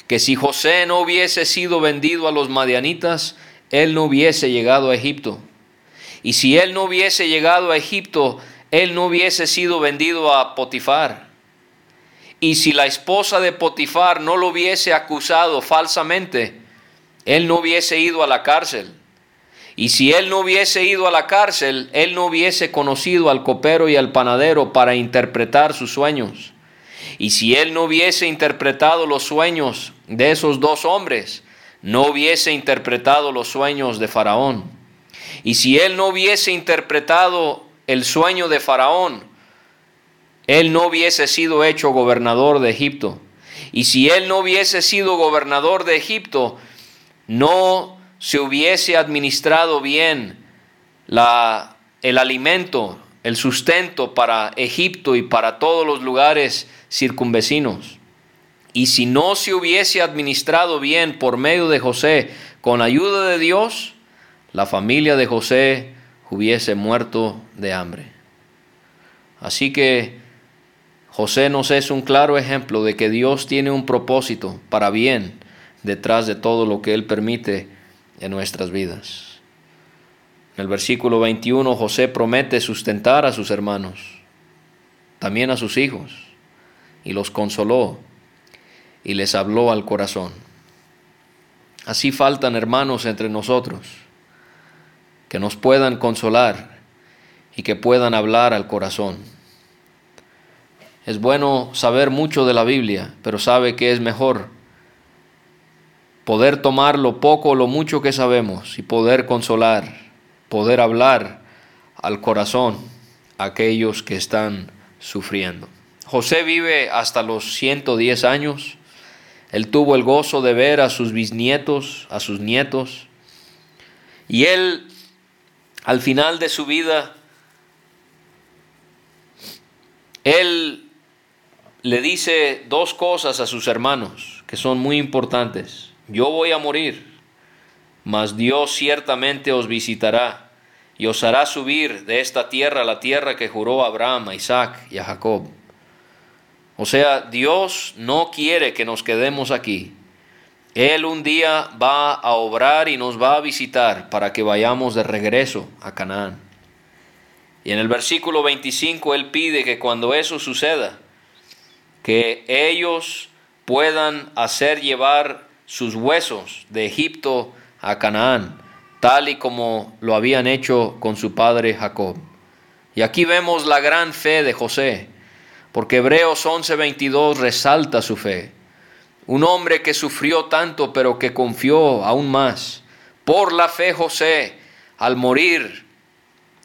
que 0.09 0.19
si 0.19 0.35
José 0.35 0.87
no 0.87 1.01
hubiese 1.01 1.45
sido 1.45 1.81
vendido 1.81 2.27
a 2.27 2.33
los 2.33 2.49
madianitas, 2.49 3.37
él 3.71 3.95
no 3.95 4.05
hubiese 4.05 4.51
llegado 4.51 4.91
a 4.91 4.95
Egipto. 4.95 5.39
Y 6.23 6.33
si 6.33 6.59
él 6.59 6.73
no 6.73 6.85
hubiese 6.85 7.29
llegado 7.29 7.71
a 7.71 7.77
Egipto, 7.77 8.39
él 8.71 8.95
no 8.95 9.07
hubiese 9.07 9.47
sido 9.47 9.81
vendido 9.81 10.35
a 10.35 10.55
Potifar. 10.55 11.29
Y 12.41 12.55
si 12.55 12.73
la 12.73 12.87
esposa 12.87 13.39
de 13.41 13.53
Potifar 13.53 14.23
no 14.23 14.37
lo 14.37 14.49
hubiese 14.49 14.95
acusado 14.95 15.61
falsamente, 15.61 16.61
él 17.27 17.47
no 17.47 17.57
hubiese 17.57 17.99
ido 17.99 18.23
a 18.23 18.27
la 18.27 18.43
cárcel. 18.43 18.95
Y 19.77 19.91
si 19.91 20.13
él 20.13 20.31
no 20.31 20.41
hubiese 20.41 20.85
ido 20.85 21.07
a 21.07 21.11
la 21.11 21.27
cárcel, 21.27 21.91
él 21.93 22.15
no 22.15 22.27
hubiese 22.27 22.71
conocido 22.71 23.29
al 23.29 23.45
copero 23.45 23.89
y 23.89 23.97
al 23.97 24.11
panadero 24.11 24.73
para 24.73 24.95
interpretar 24.95 25.75
sus 25.75 25.93
sueños. 25.93 26.55
Y 27.19 27.31
si 27.31 27.55
él 27.55 27.75
no 27.75 27.85
hubiese 27.85 28.27
interpretado 28.27 29.07
los 29.07 29.25
sueños 29.25 29.93
de 30.07 30.31
esos 30.31 30.61
dos 30.61 30.85
hombres, 30.85 31.43
no 31.83 32.03
hubiese 32.07 32.53
interpretado 32.53 33.33
los 33.33 33.49
sueños 33.49 33.99
de 33.99 34.09
Faraón. 34.09 34.65
Y 35.45 35.55
si 35.55 35.79
él 35.79 35.97
no 35.97 36.09
hubiese 36.09 36.53
interpretado 36.53 37.65
el 37.87 38.05
sueño 38.05 38.49
de 38.49 38.61
Faraón, 38.61 39.25
él 40.47 40.73
no 40.73 40.87
hubiese 40.87 41.27
sido 41.27 41.63
hecho 41.65 41.91
gobernador 41.91 42.59
de 42.61 42.71
Egipto. 42.71 43.21
Y 43.71 43.85
si 43.85 44.09
él 44.09 44.29
no 44.29 44.39
hubiese 44.39 44.83
sido 44.83 45.17
gobernador 45.17 45.85
de 45.85 45.97
Egipto, 45.97 46.59
no 47.27 47.99
se 48.19 48.41
hubiese 48.41 48.97
administrado 48.97 49.81
bien 49.81 50.45
el 52.03 52.19
alimento, 52.19 52.99
el 53.23 53.37
sustento 53.37 54.15
para 54.15 54.53
Egipto 54.57 55.17
y 55.17 55.23
para 55.23 55.59
todos 55.59 55.87
los 55.87 56.03
lugares 56.03 56.69
circunvecinos. 56.91 57.99
Y 58.73 58.87
si 58.87 59.07
no 59.07 59.35
se 59.35 59.55
hubiese 59.55 60.03
administrado 60.03 60.81
bien 60.81 61.19
por 61.19 61.37
medio 61.37 61.69
de 61.69 61.79
José, 61.79 62.31
con 62.61 62.83
ayuda 62.83 63.29
de 63.29 63.39
Dios, 63.39 63.95
la 64.53 64.67
familia 64.67 65.17
de 65.17 65.27
José 65.27 65.95
hubiese 66.31 66.75
muerto 66.75 67.41
de 67.57 67.73
hambre. 67.73 68.13
Así 69.41 69.73
que 69.73 70.19
José 71.09 71.49
nos 71.51 71.71
es 71.71 71.91
un 71.91 72.03
claro 72.03 72.39
ejemplo 72.39 72.85
de 72.85 72.97
que 72.97 73.11
Dios 73.11 73.47
tiene 73.47 73.71
un 73.71 73.87
propósito 73.87 74.61
para 74.69 74.91
bien 74.91 75.41
detrás 75.83 76.27
de 76.27 76.35
todo 76.35 76.67
lo 76.67 76.83
que 76.83 76.95
Él 76.95 77.05
permite 77.05 77.69
en 78.21 78.31
nuestras 78.31 78.71
vidas. 78.71 79.28
En 80.59 80.63
el 80.63 80.69
versículo 80.69 81.21
21 81.21 81.77
José 81.77 82.09
promete 82.09 82.61
sustentar 82.61 83.25
a 83.25 83.31
sus 83.31 83.53
hermanos, 83.53 84.01
también 85.21 85.53
a 85.53 85.57
sus 85.57 85.77
hijos, 85.77 86.11
y 87.05 87.13
los 87.13 87.31
consoló 87.31 88.01
y 89.05 89.15
les 89.15 89.37
habló 89.37 89.71
al 89.71 89.85
corazón. 89.85 90.33
Así 91.87 92.11
faltan 92.11 92.57
hermanos 92.57 93.07
entre 93.07 93.29
nosotros 93.29 93.87
que 95.29 95.39
nos 95.39 95.55
puedan 95.55 95.97
consolar 95.99 96.81
y 97.55 97.63
que 97.63 97.77
puedan 97.77 98.13
hablar 98.13 98.53
al 98.53 98.67
corazón. 98.67 99.19
Es 101.07 101.21
bueno 101.21 101.71
saber 101.73 102.11
mucho 102.11 102.47
de 102.47 102.55
la 102.55 102.65
Biblia, 102.65 103.15
pero 103.23 103.39
sabe 103.39 103.77
que 103.77 103.93
es 103.93 104.01
mejor 104.01 104.49
poder 106.25 106.61
tomar 106.61 106.99
lo 106.99 107.21
poco 107.21 107.51
o 107.51 107.55
lo 107.55 107.69
mucho 107.69 108.03
que 108.03 108.13
sabemos 108.13 108.77
y 108.81 108.83
poder 108.83 109.25
consolar, 109.25 110.08
poder 110.49 110.81
hablar 110.81 111.43
al 111.97 112.21
corazón 112.21 112.79
a 113.39 113.45
aquellos 113.45 114.03
que 114.03 114.17
están 114.17 114.71
sufriendo. 114.99 115.69
José 116.07 116.43
vive 116.43 116.91
hasta 116.91 117.23
los 117.23 117.55
110 117.55 118.25
años. 118.25 118.79
Él 119.53 119.69
tuvo 119.69 119.95
el 119.95 120.03
gozo 120.03 120.43
de 120.43 120.55
ver 120.55 120.81
a 120.81 120.91
sus 120.91 121.13
bisnietos, 121.13 122.07
a 122.11 122.21
sus 122.21 122.41
nietos. 122.41 123.07
Y 124.29 124.45
él, 124.45 124.89
al 125.85 126.01
final 126.01 126.39
de 126.39 126.49
su 126.49 126.67
vida, 126.67 127.15
él 130.25 130.89
le 131.83 132.01
dice 132.03 132.65
dos 132.69 132.93
cosas 132.93 133.41
a 133.41 133.47
sus 133.47 133.67
hermanos 133.69 134.45
que 134.47 134.57
son 134.57 134.79
muy 134.79 134.99
importantes. 134.99 135.91
Yo 136.09 136.31
voy 136.31 136.53
a 136.53 136.59
morir, 136.59 137.07
mas 138.09 138.39
Dios 138.39 138.73
ciertamente 138.73 139.53
os 139.53 139.69
visitará 139.69 140.49
y 140.97 141.05
os 141.05 141.23
hará 141.25 141.45
subir 141.45 142.07
de 142.07 142.21
esta 142.21 142.49
tierra 142.49 142.81
a 142.81 142.85
la 142.85 143.01
tierra 143.01 143.37
que 143.37 143.49
juró 143.49 143.85
a 143.85 143.89
Abraham, 143.89 144.31
a 144.31 144.35
Isaac 144.35 144.79
y 144.91 144.97
a 144.97 145.05
Jacob. 145.05 145.47
O 146.79 146.87
sea, 146.87 147.21
Dios 147.21 147.93
no 147.99 148.31
quiere 148.31 148.73
que 148.73 148.87
nos 148.87 149.03
quedemos 149.03 149.51
aquí. 149.51 149.93
Él 150.75 151.05
un 151.05 151.23
día 151.23 151.69
va 151.81 152.15
a 152.15 152.33
obrar 152.33 152.89
y 152.89 152.97
nos 152.97 153.21
va 153.21 153.37
a 153.37 153.43
visitar 153.43 154.09
para 154.09 154.33
que 154.33 154.43
vayamos 154.43 154.95
de 154.95 155.03
regreso 155.03 155.69
a 155.83 155.95
Canaán. 155.95 156.41
Y 157.63 157.73
en 157.73 157.79
el 157.79 157.89
versículo 157.89 158.43
25 158.43 159.15
Él 159.15 159.27
pide 159.27 159.65
que 159.65 159.79
cuando 159.79 160.15
eso 160.15 160.39
suceda, 160.39 160.99
que 162.03 162.47
ellos 162.49 163.29
puedan 163.67 164.33
hacer 164.35 164.81
llevar 164.81 165.47
sus 165.67 165.95
huesos 165.95 166.65
de 166.71 166.87
Egipto 166.87 167.53
a 167.81 167.99
Canaán, 167.99 168.61
tal 169.01 169.29
y 169.29 169.37
como 169.37 169.97
lo 170.01 170.15
habían 170.15 170.47
hecho 170.47 170.97
con 171.01 171.17
su 171.17 171.35
padre 171.35 171.75
Jacob. 171.75 172.17
Y 172.95 173.03
aquí 173.03 173.25
vemos 173.25 173.67
la 173.67 173.81
gran 173.81 174.13
fe 174.13 174.43
de 174.43 174.53
José, 174.53 175.09
porque 175.73 175.99
Hebreos 175.99 176.45
11:22 176.47 177.39
resalta 177.39 178.03
su 178.03 178.17
fe. 178.17 178.53
Un 179.27 179.45
hombre 179.45 179.83
que 179.83 179.95
sufrió 179.95 180.47
tanto, 180.47 180.93
pero 180.93 181.19
que 181.19 181.35
confió 181.35 182.05
aún 182.05 182.31
más. 182.31 182.83
Por 183.25 183.53
la 183.53 183.69
fe 183.69 183.93
José, 183.93 184.55
al 184.97 185.17
morir, 185.17 185.87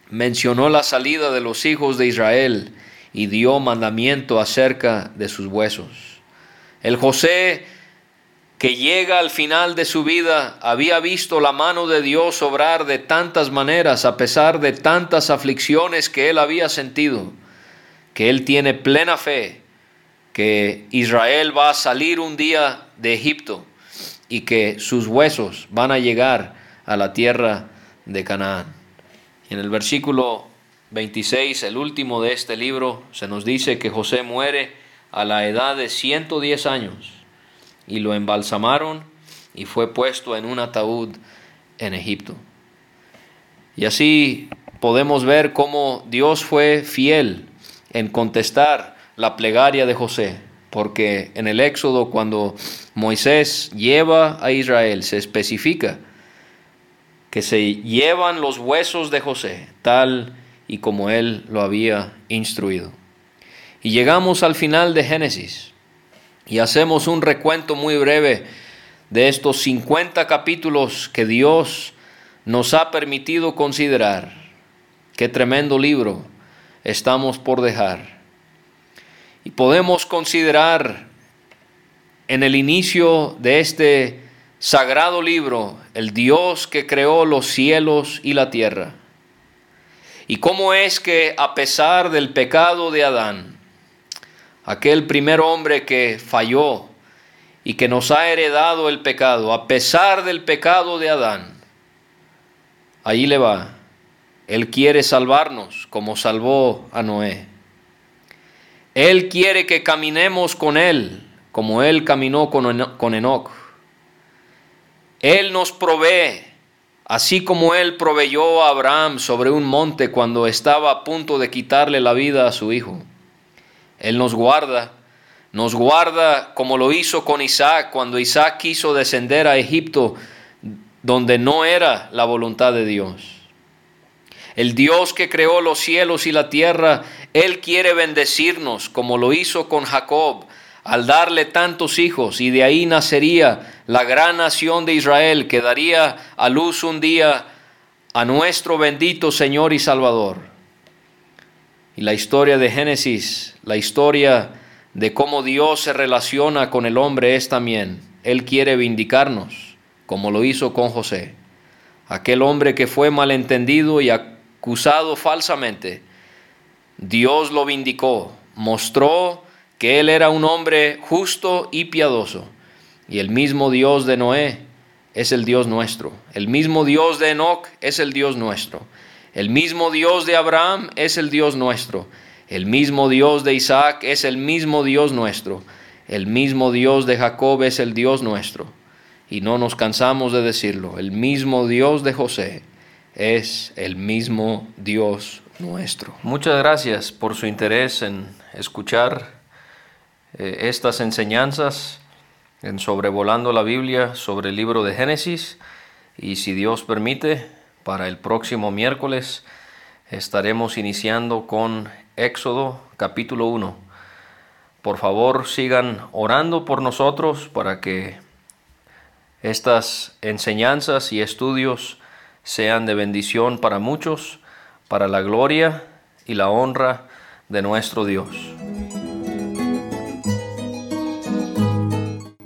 mencionó 0.09 0.69
la 0.69 0.81
salida 0.81 1.31
de 1.31 1.41
los 1.41 1.65
hijos 1.65 1.97
de 1.97 2.07
Israel 2.07 2.73
y 3.11 3.27
dio 3.27 3.59
mandamiento 3.59 4.39
acerca 4.39 5.11
de 5.15 5.29
sus 5.29 5.47
huesos. 5.47 6.21
El 6.81 6.95
José 6.95 7.65
que 8.63 8.77
llega 8.77 9.19
al 9.19 9.29
final 9.29 9.75
de 9.75 9.83
su 9.83 10.05
vida 10.05 10.57
había 10.61 11.01
visto 11.01 11.41
la 11.41 11.51
mano 11.51 11.85
de 11.85 12.01
Dios 12.01 12.41
obrar 12.41 12.85
de 12.85 12.97
tantas 12.97 13.51
maneras 13.51 14.05
a 14.05 14.15
pesar 14.15 14.61
de 14.61 14.71
tantas 14.71 15.29
aflicciones 15.29 16.09
que 16.09 16.29
él 16.29 16.37
había 16.37 16.69
sentido, 16.69 17.33
que 18.13 18.29
él 18.29 18.45
tiene 18.45 18.73
plena 18.73 19.17
fe 19.17 19.59
que 20.31 20.87
Israel 20.91 21.51
va 21.57 21.71
a 21.71 21.73
salir 21.73 22.21
un 22.21 22.37
día 22.37 22.87
de 22.95 23.13
Egipto 23.13 23.65
y 24.29 24.45
que 24.45 24.79
sus 24.79 25.07
huesos 25.07 25.67
van 25.69 25.91
a 25.91 25.99
llegar 25.99 26.55
a 26.85 26.95
la 26.95 27.11
tierra 27.11 27.67
de 28.05 28.23
Canaán. 28.23 28.73
En 29.49 29.59
el 29.59 29.69
versículo 29.69 30.47
26, 30.91 31.63
el 31.63 31.75
último 31.75 32.21
de 32.21 32.31
este 32.31 32.55
libro, 32.55 33.03
se 33.11 33.27
nos 33.27 33.43
dice 33.43 33.77
que 33.77 33.89
José 33.89 34.23
muere 34.23 34.71
a 35.11 35.25
la 35.25 35.49
edad 35.49 35.75
de 35.75 35.89
110 35.89 36.65
años 36.65 37.22
y 37.87 37.99
lo 37.99 38.13
embalsamaron 38.13 39.03
y 39.53 39.65
fue 39.65 39.93
puesto 39.93 40.35
en 40.35 40.45
un 40.45 40.59
ataúd 40.59 41.09
en 41.77 41.93
Egipto. 41.93 42.35
Y 43.75 43.85
así 43.85 44.49
podemos 44.79 45.25
ver 45.25 45.53
cómo 45.53 46.05
Dios 46.09 46.43
fue 46.43 46.83
fiel 46.83 47.45
en 47.91 48.07
contestar 48.07 48.97
la 49.15 49.35
plegaria 49.35 49.85
de 49.85 49.93
José, 49.93 50.37
porque 50.69 51.31
en 51.35 51.47
el 51.47 51.59
Éxodo 51.59 52.09
cuando 52.09 52.55
Moisés 52.95 53.71
lleva 53.75 54.43
a 54.43 54.51
Israel 54.51 55.03
se 55.03 55.17
especifica 55.17 55.99
que 57.29 57.41
se 57.41 57.75
llevan 57.75 58.41
los 58.41 58.59
huesos 58.59 59.09
de 59.09 59.19
José, 59.19 59.67
tal 59.81 60.35
y 60.67 60.77
como 60.77 61.09
él 61.09 61.45
lo 61.49 61.61
había 61.61 62.13
instruido. 62.29 62.91
Y 63.81 63.89
llegamos 63.89 64.43
al 64.43 64.53
final 64.53 64.93
de 64.93 65.03
Génesis 65.03 65.72
y 66.45 66.59
hacemos 66.59 67.07
un 67.07 67.21
recuento 67.21 67.75
muy 67.75 67.97
breve 67.97 68.45
de 69.09 69.27
estos 69.29 69.61
50 69.61 70.27
capítulos 70.27 71.09
que 71.09 71.25
Dios 71.25 71.93
nos 72.45 72.73
ha 72.73 72.91
permitido 72.91 73.55
considerar. 73.55 74.33
Qué 75.15 75.29
tremendo 75.29 75.79
libro 75.79 76.25
estamos 76.83 77.37
por 77.37 77.61
dejar. 77.61 78.21
Y 79.43 79.51
podemos 79.51 80.05
considerar 80.05 81.07
en 82.27 82.43
el 82.43 82.55
inicio 82.55 83.35
de 83.39 83.59
este 83.59 84.21
sagrado 84.59 85.21
libro 85.21 85.77
el 85.93 86.13
Dios 86.13 86.67
que 86.67 86.87
creó 86.87 87.25
los 87.25 87.47
cielos 87.47 88.21
y 88.23 88.33
la 88.33 88.49
tierra 88.49 88.95
y 90.27 90.37
cómo 90.37 90.73
es 90.73 90.99
que 90.99 91.35
a 91.37 91.53
pesar 91.53 92.09
del 92.09 92.29
pecado 92.29 92.91
de 92.91 93.03
Adán, 93.03 93.52
aquel 94.65 95.07
primer 95.07 95.41
hombre 95.41 95.85
que 95.85 96.19
falló 96.23 96.85
y 97.63 97.75
que 97.75 97.87
nos 97.87 98.11
ha 98.11 98.29
heredado 98.29 98.89
el 98.89 99.01
pecado, 99.01 99.53
a 99.53 99.67
pesar 99.67 100.23
del 100.23 100.43
pecado 100.43 100.99
de 100.99 101.09
Adán, 101.09 101.61
ahí 103.03 103.25
le 103.25 103.37
va. 103.37 103.75
Él 104.47 104.69
quiere 104.69 105.03
salvarnos 105.03 105.87
como 105.89 106.15
salvó 106.15 106.87
a 106.91 107.01
Noé. 107.01 107.47
Él 108.93 109.29
quiere 109.29 109.65
que 109.65 109.83
caminemos 109.83 110.55
con 110.55 110.77
Él 110.77 111.27
como 111.51 111.83
Él 111.83 112.03
caminó 112.03 112.49
con 112.49 113.15
Enoch. 113.15 113.51
Él 115.21 115.53
nos 115.53 115.71
provee 115.71 116.53
Así 117.05 117.43
como 117.43 117.75
Él 117.75 117.97
proveyó 117.97 118.63
a 118.63 118.69
Abraham 118.69 119.19
sobre 119.19 119.51
un 119.51 119.63
monte 119.63 120.09
cuando 120.09 120.47
estaba 120.47 120.89
a 120.89 121.03
punto 121.03 121.37
de 121.37 121.49
quitarle 121.49 121.99
la 121.99 122.13
vida 122.13 122.47
a 122.47 122.51
su 122.51 122.71
hijo. 122.71 123.03
Él 124.03 124.17
nos 124.17 124.35
guarda, 124.35 124.91
nos 125.53 125.73
guarda 125.73 126.53
como 126.55 126.77
lo 126.77 126.91
hizo 126.91 127.23
con 127.23 127.41
Isaac 127.41 127.89
cuando 127.89 128.19
Isaac 128.19 128.57
quiso 128.57 128.93
descender 128.93 129.47
a 129.47 129.57
Egipto 129.57 130.15
donde 131.01 131.37
no 131.39 131.63
era 131.63 132.09
la 132.11 132.25
voluntad 132.25 132.73
de 132.73 132.85
Dios. 132.85 133.23
El 134.57 134.75
Dios 134.75 135.13
que 135.13 135.29
creó 135.29 135.61
los 135.61 135.79
cielos 135.79 136.27
y 136.27 136.33
la 136.33 136.49
tierra, 136.49 137.03
Él 137.33 137.61
quiere 137.61 137.93
bendecirnos 137.93 138.89
como 138.89 139.17
lo 139.17 139.31
hizo 139.31 139.69
con 139.69 139.85
Jacob 139.85 140.45
al 140.83 141.07
darle 141.07 141.45
tantos 141.45 141.97
hijos 141.97 142.41
y 142.41 142.49
de 142.49 142.63
ahí 142.63 142.85
nacería 142.85 143.83
la 143.87 144.03
gran 144.03 144.35
nación 144.35 144.85
de 144.85 144.95
Israel 144.95 145.47
que 145.47 145.61
daría 145.61 146.17
a 146.35 146.49
luz 146.49 146.83
un 146.83 146.99
día 146.99 147.45
a 148.13 148.25
nuestro 148.25 148.77
bendito 148.77 149.31
Señor 149.31 149.71
y 149.71 149.79
Salvador. 149.79 150.39
Y 151.95 152.01
la 152.01 152.13
historia 152.13 152.57
de 152.57 152.69
Génesis, 152.69 153.52
la 153.63 153.77
historia 153.77 154.51
de 154.93 155.13
cómo 155.13 155.41
Dios 155.41 155.81
se 155.81 155.93
relaciona 155.93 156.69
con 156.69 156.85
el 156.85 156.97
hombre 156.97 157.35
es 157.35 157.49
también, 157.49 158.01
Él 158.23 158.45
quiere 158.45 158.75
vindicarnos, 158.75 159.77
como 160.05 160.31
lo 160.31 160.43
hizo 160.43 160.73
con 160.73 160.89
José. 160.89 161.35
Aquel 162.07 162.41
hombre 162.41 162.75
que 162.75 162.87
fue 162.87 163.09
malentendido 163.09 164.01
y 164.01 164.09
acusado 164.09 165.15
falsamente, 165.15 166.01
Dios 166.97 167.51
lo 167.51 167.65
vindicó, 167.65 168.33
mostró 168.55 169.43
que 169.77 169.99
Él 169.99 170.09
era 170.09 170.29
un 170.29 170.43
hombre 170.43 170.99
justo 171.01 171.69
y 171.71 171.85
piadoso. 171.85 172.47
Y 173.09 173.19
el 173.19 173.29
mismo 173.29 173.69
Dios 173.69 174.05
de 174.05 174.17
Noé 174.17 174.59
es 175.13 175.31
el 175.31 175.45
Dios 175.45 175.67
nuestro. 175.67 176.13
El 176.33 176.47
mismo 176.47 176.85
Dios 176.85 177.19
de 177.19 177.31
Enoch 177.31 177.67
es 177.81 177.99
el 177.99 178.13
Dios 178.13 178.37
nuestro. 178.37 178.85
El 179.33 179.49
mismo 179.49 179.91
Dios 179.91 180.25
de 180.25 180.35
Abraham 180.35 180.89
es 180.95 181.17
el 181.17 181.29
Dios 181.29 181.55
nuestro. 181.55 182.07
El 182.53 182.67
mismo 182.67 183.09
Dios 183.09 183.43
de 183.43 183.55
Isaac 183.55 184.03
es 184.03 184.23
el 184.23 184.37
mismo 184.37 184.83
Dios 184.83 185.11
nuestro. 185.11 185.63
El 186.07 186.27
mismo 186.27 186.71
Dios 186.71 187.07
de 187.07 187.17
Jacob 187.17 187.63
es 187.63 187.79
el 187.79 187.95
Dios 187.95 188.21
nuestro. 188.21 188.67
Y 189.27 189.41
no 189.41 189.57
nos 189.57 189.75
cansamos 189.75 190.33
de 190.33 190.43
decirlo. 190.43 190.99
El 190.99 191.11
mismo 191.11 191.67
Dios 191.67 192.03
de 192.03 192.13
José 192.13 192.61
es 193.15 193.73
el 193.75 193.95
mismo 193.95 194.67
Dios 194.77 195.41
nuestro. 195.57 196.13
Muchas 196.21 196.59
gracias 196.59 197.11
por 197.11 197.33
su 197.33 197.47
interés 197.47 198.03
en 198.03 198.27
escuchar 198.53 199.31
eh, 200.37 200.57
estas 200.69 201.01
enseñanzas 201.01 202.01
en 202.61 202.77
sobrevolando 202.77 203.51
la 203.51 203.63
Biblia 203.63 204.13
sobre 204.13 204.49
el 204.49 204.55
libro 204.55 204.83
de 204.83 204.93
Génesis. 204.93 205.57
Y 206.19 206.35
si 206.35 206.53
Dios 206.53 206.83
permite, 206.83 207.47
para 207.83 208.07
el 208.07 208.19
próximo 208.19 208.69
miércoles 208.69 209.43
estaremos 210.11 210.77
iniciando 210.77 211.47
con 211.47 211.89
Éxodo 212.15 212.79
capítulo 212.95 213.47
1. 213.47 213.75
Por 214.83 214.97
favor 214.97 215.47
sigan 215.47 216.07
orando 216.11 216.63
por 216.63 216.81
nosotros 216.81 217.49
para 217.49 217.81
que 217.81 218.17
estas 219.41 220.15
enseñanzas 220.21 221.11
y 221.11 221.21
estudios 221.21 221.97
sean 222.43 222.85
de 222.85 222.93
bendición 222.93 223.57
para 223.57 223.79
muchos, 223.79 224.39
para 224.87 225.07
la 225.07 225.21
gloria 225.21 225.85
y 226.27 226.35
la 226.35 226.49
honra 226.49 227.07
de 227.49 227.63
nuestro 227.63 228.05
Dios. 228.05 228.27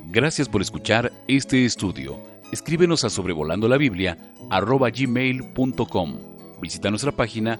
Gracias 0.06 0.48
por 0.48 0.62
escuchar 0.62 1.12
este 1.28 1.66
estudio. 1.66 2.18
Escríbenos 2.54 3.04
a 3.04 3.10
sobrevolando 3.10 3.68
la 3.68 3.78
Biblia. 3.78 4.18
Visita 6.62 6.90
nuestra 6.90 7.12
página 7.12 7.60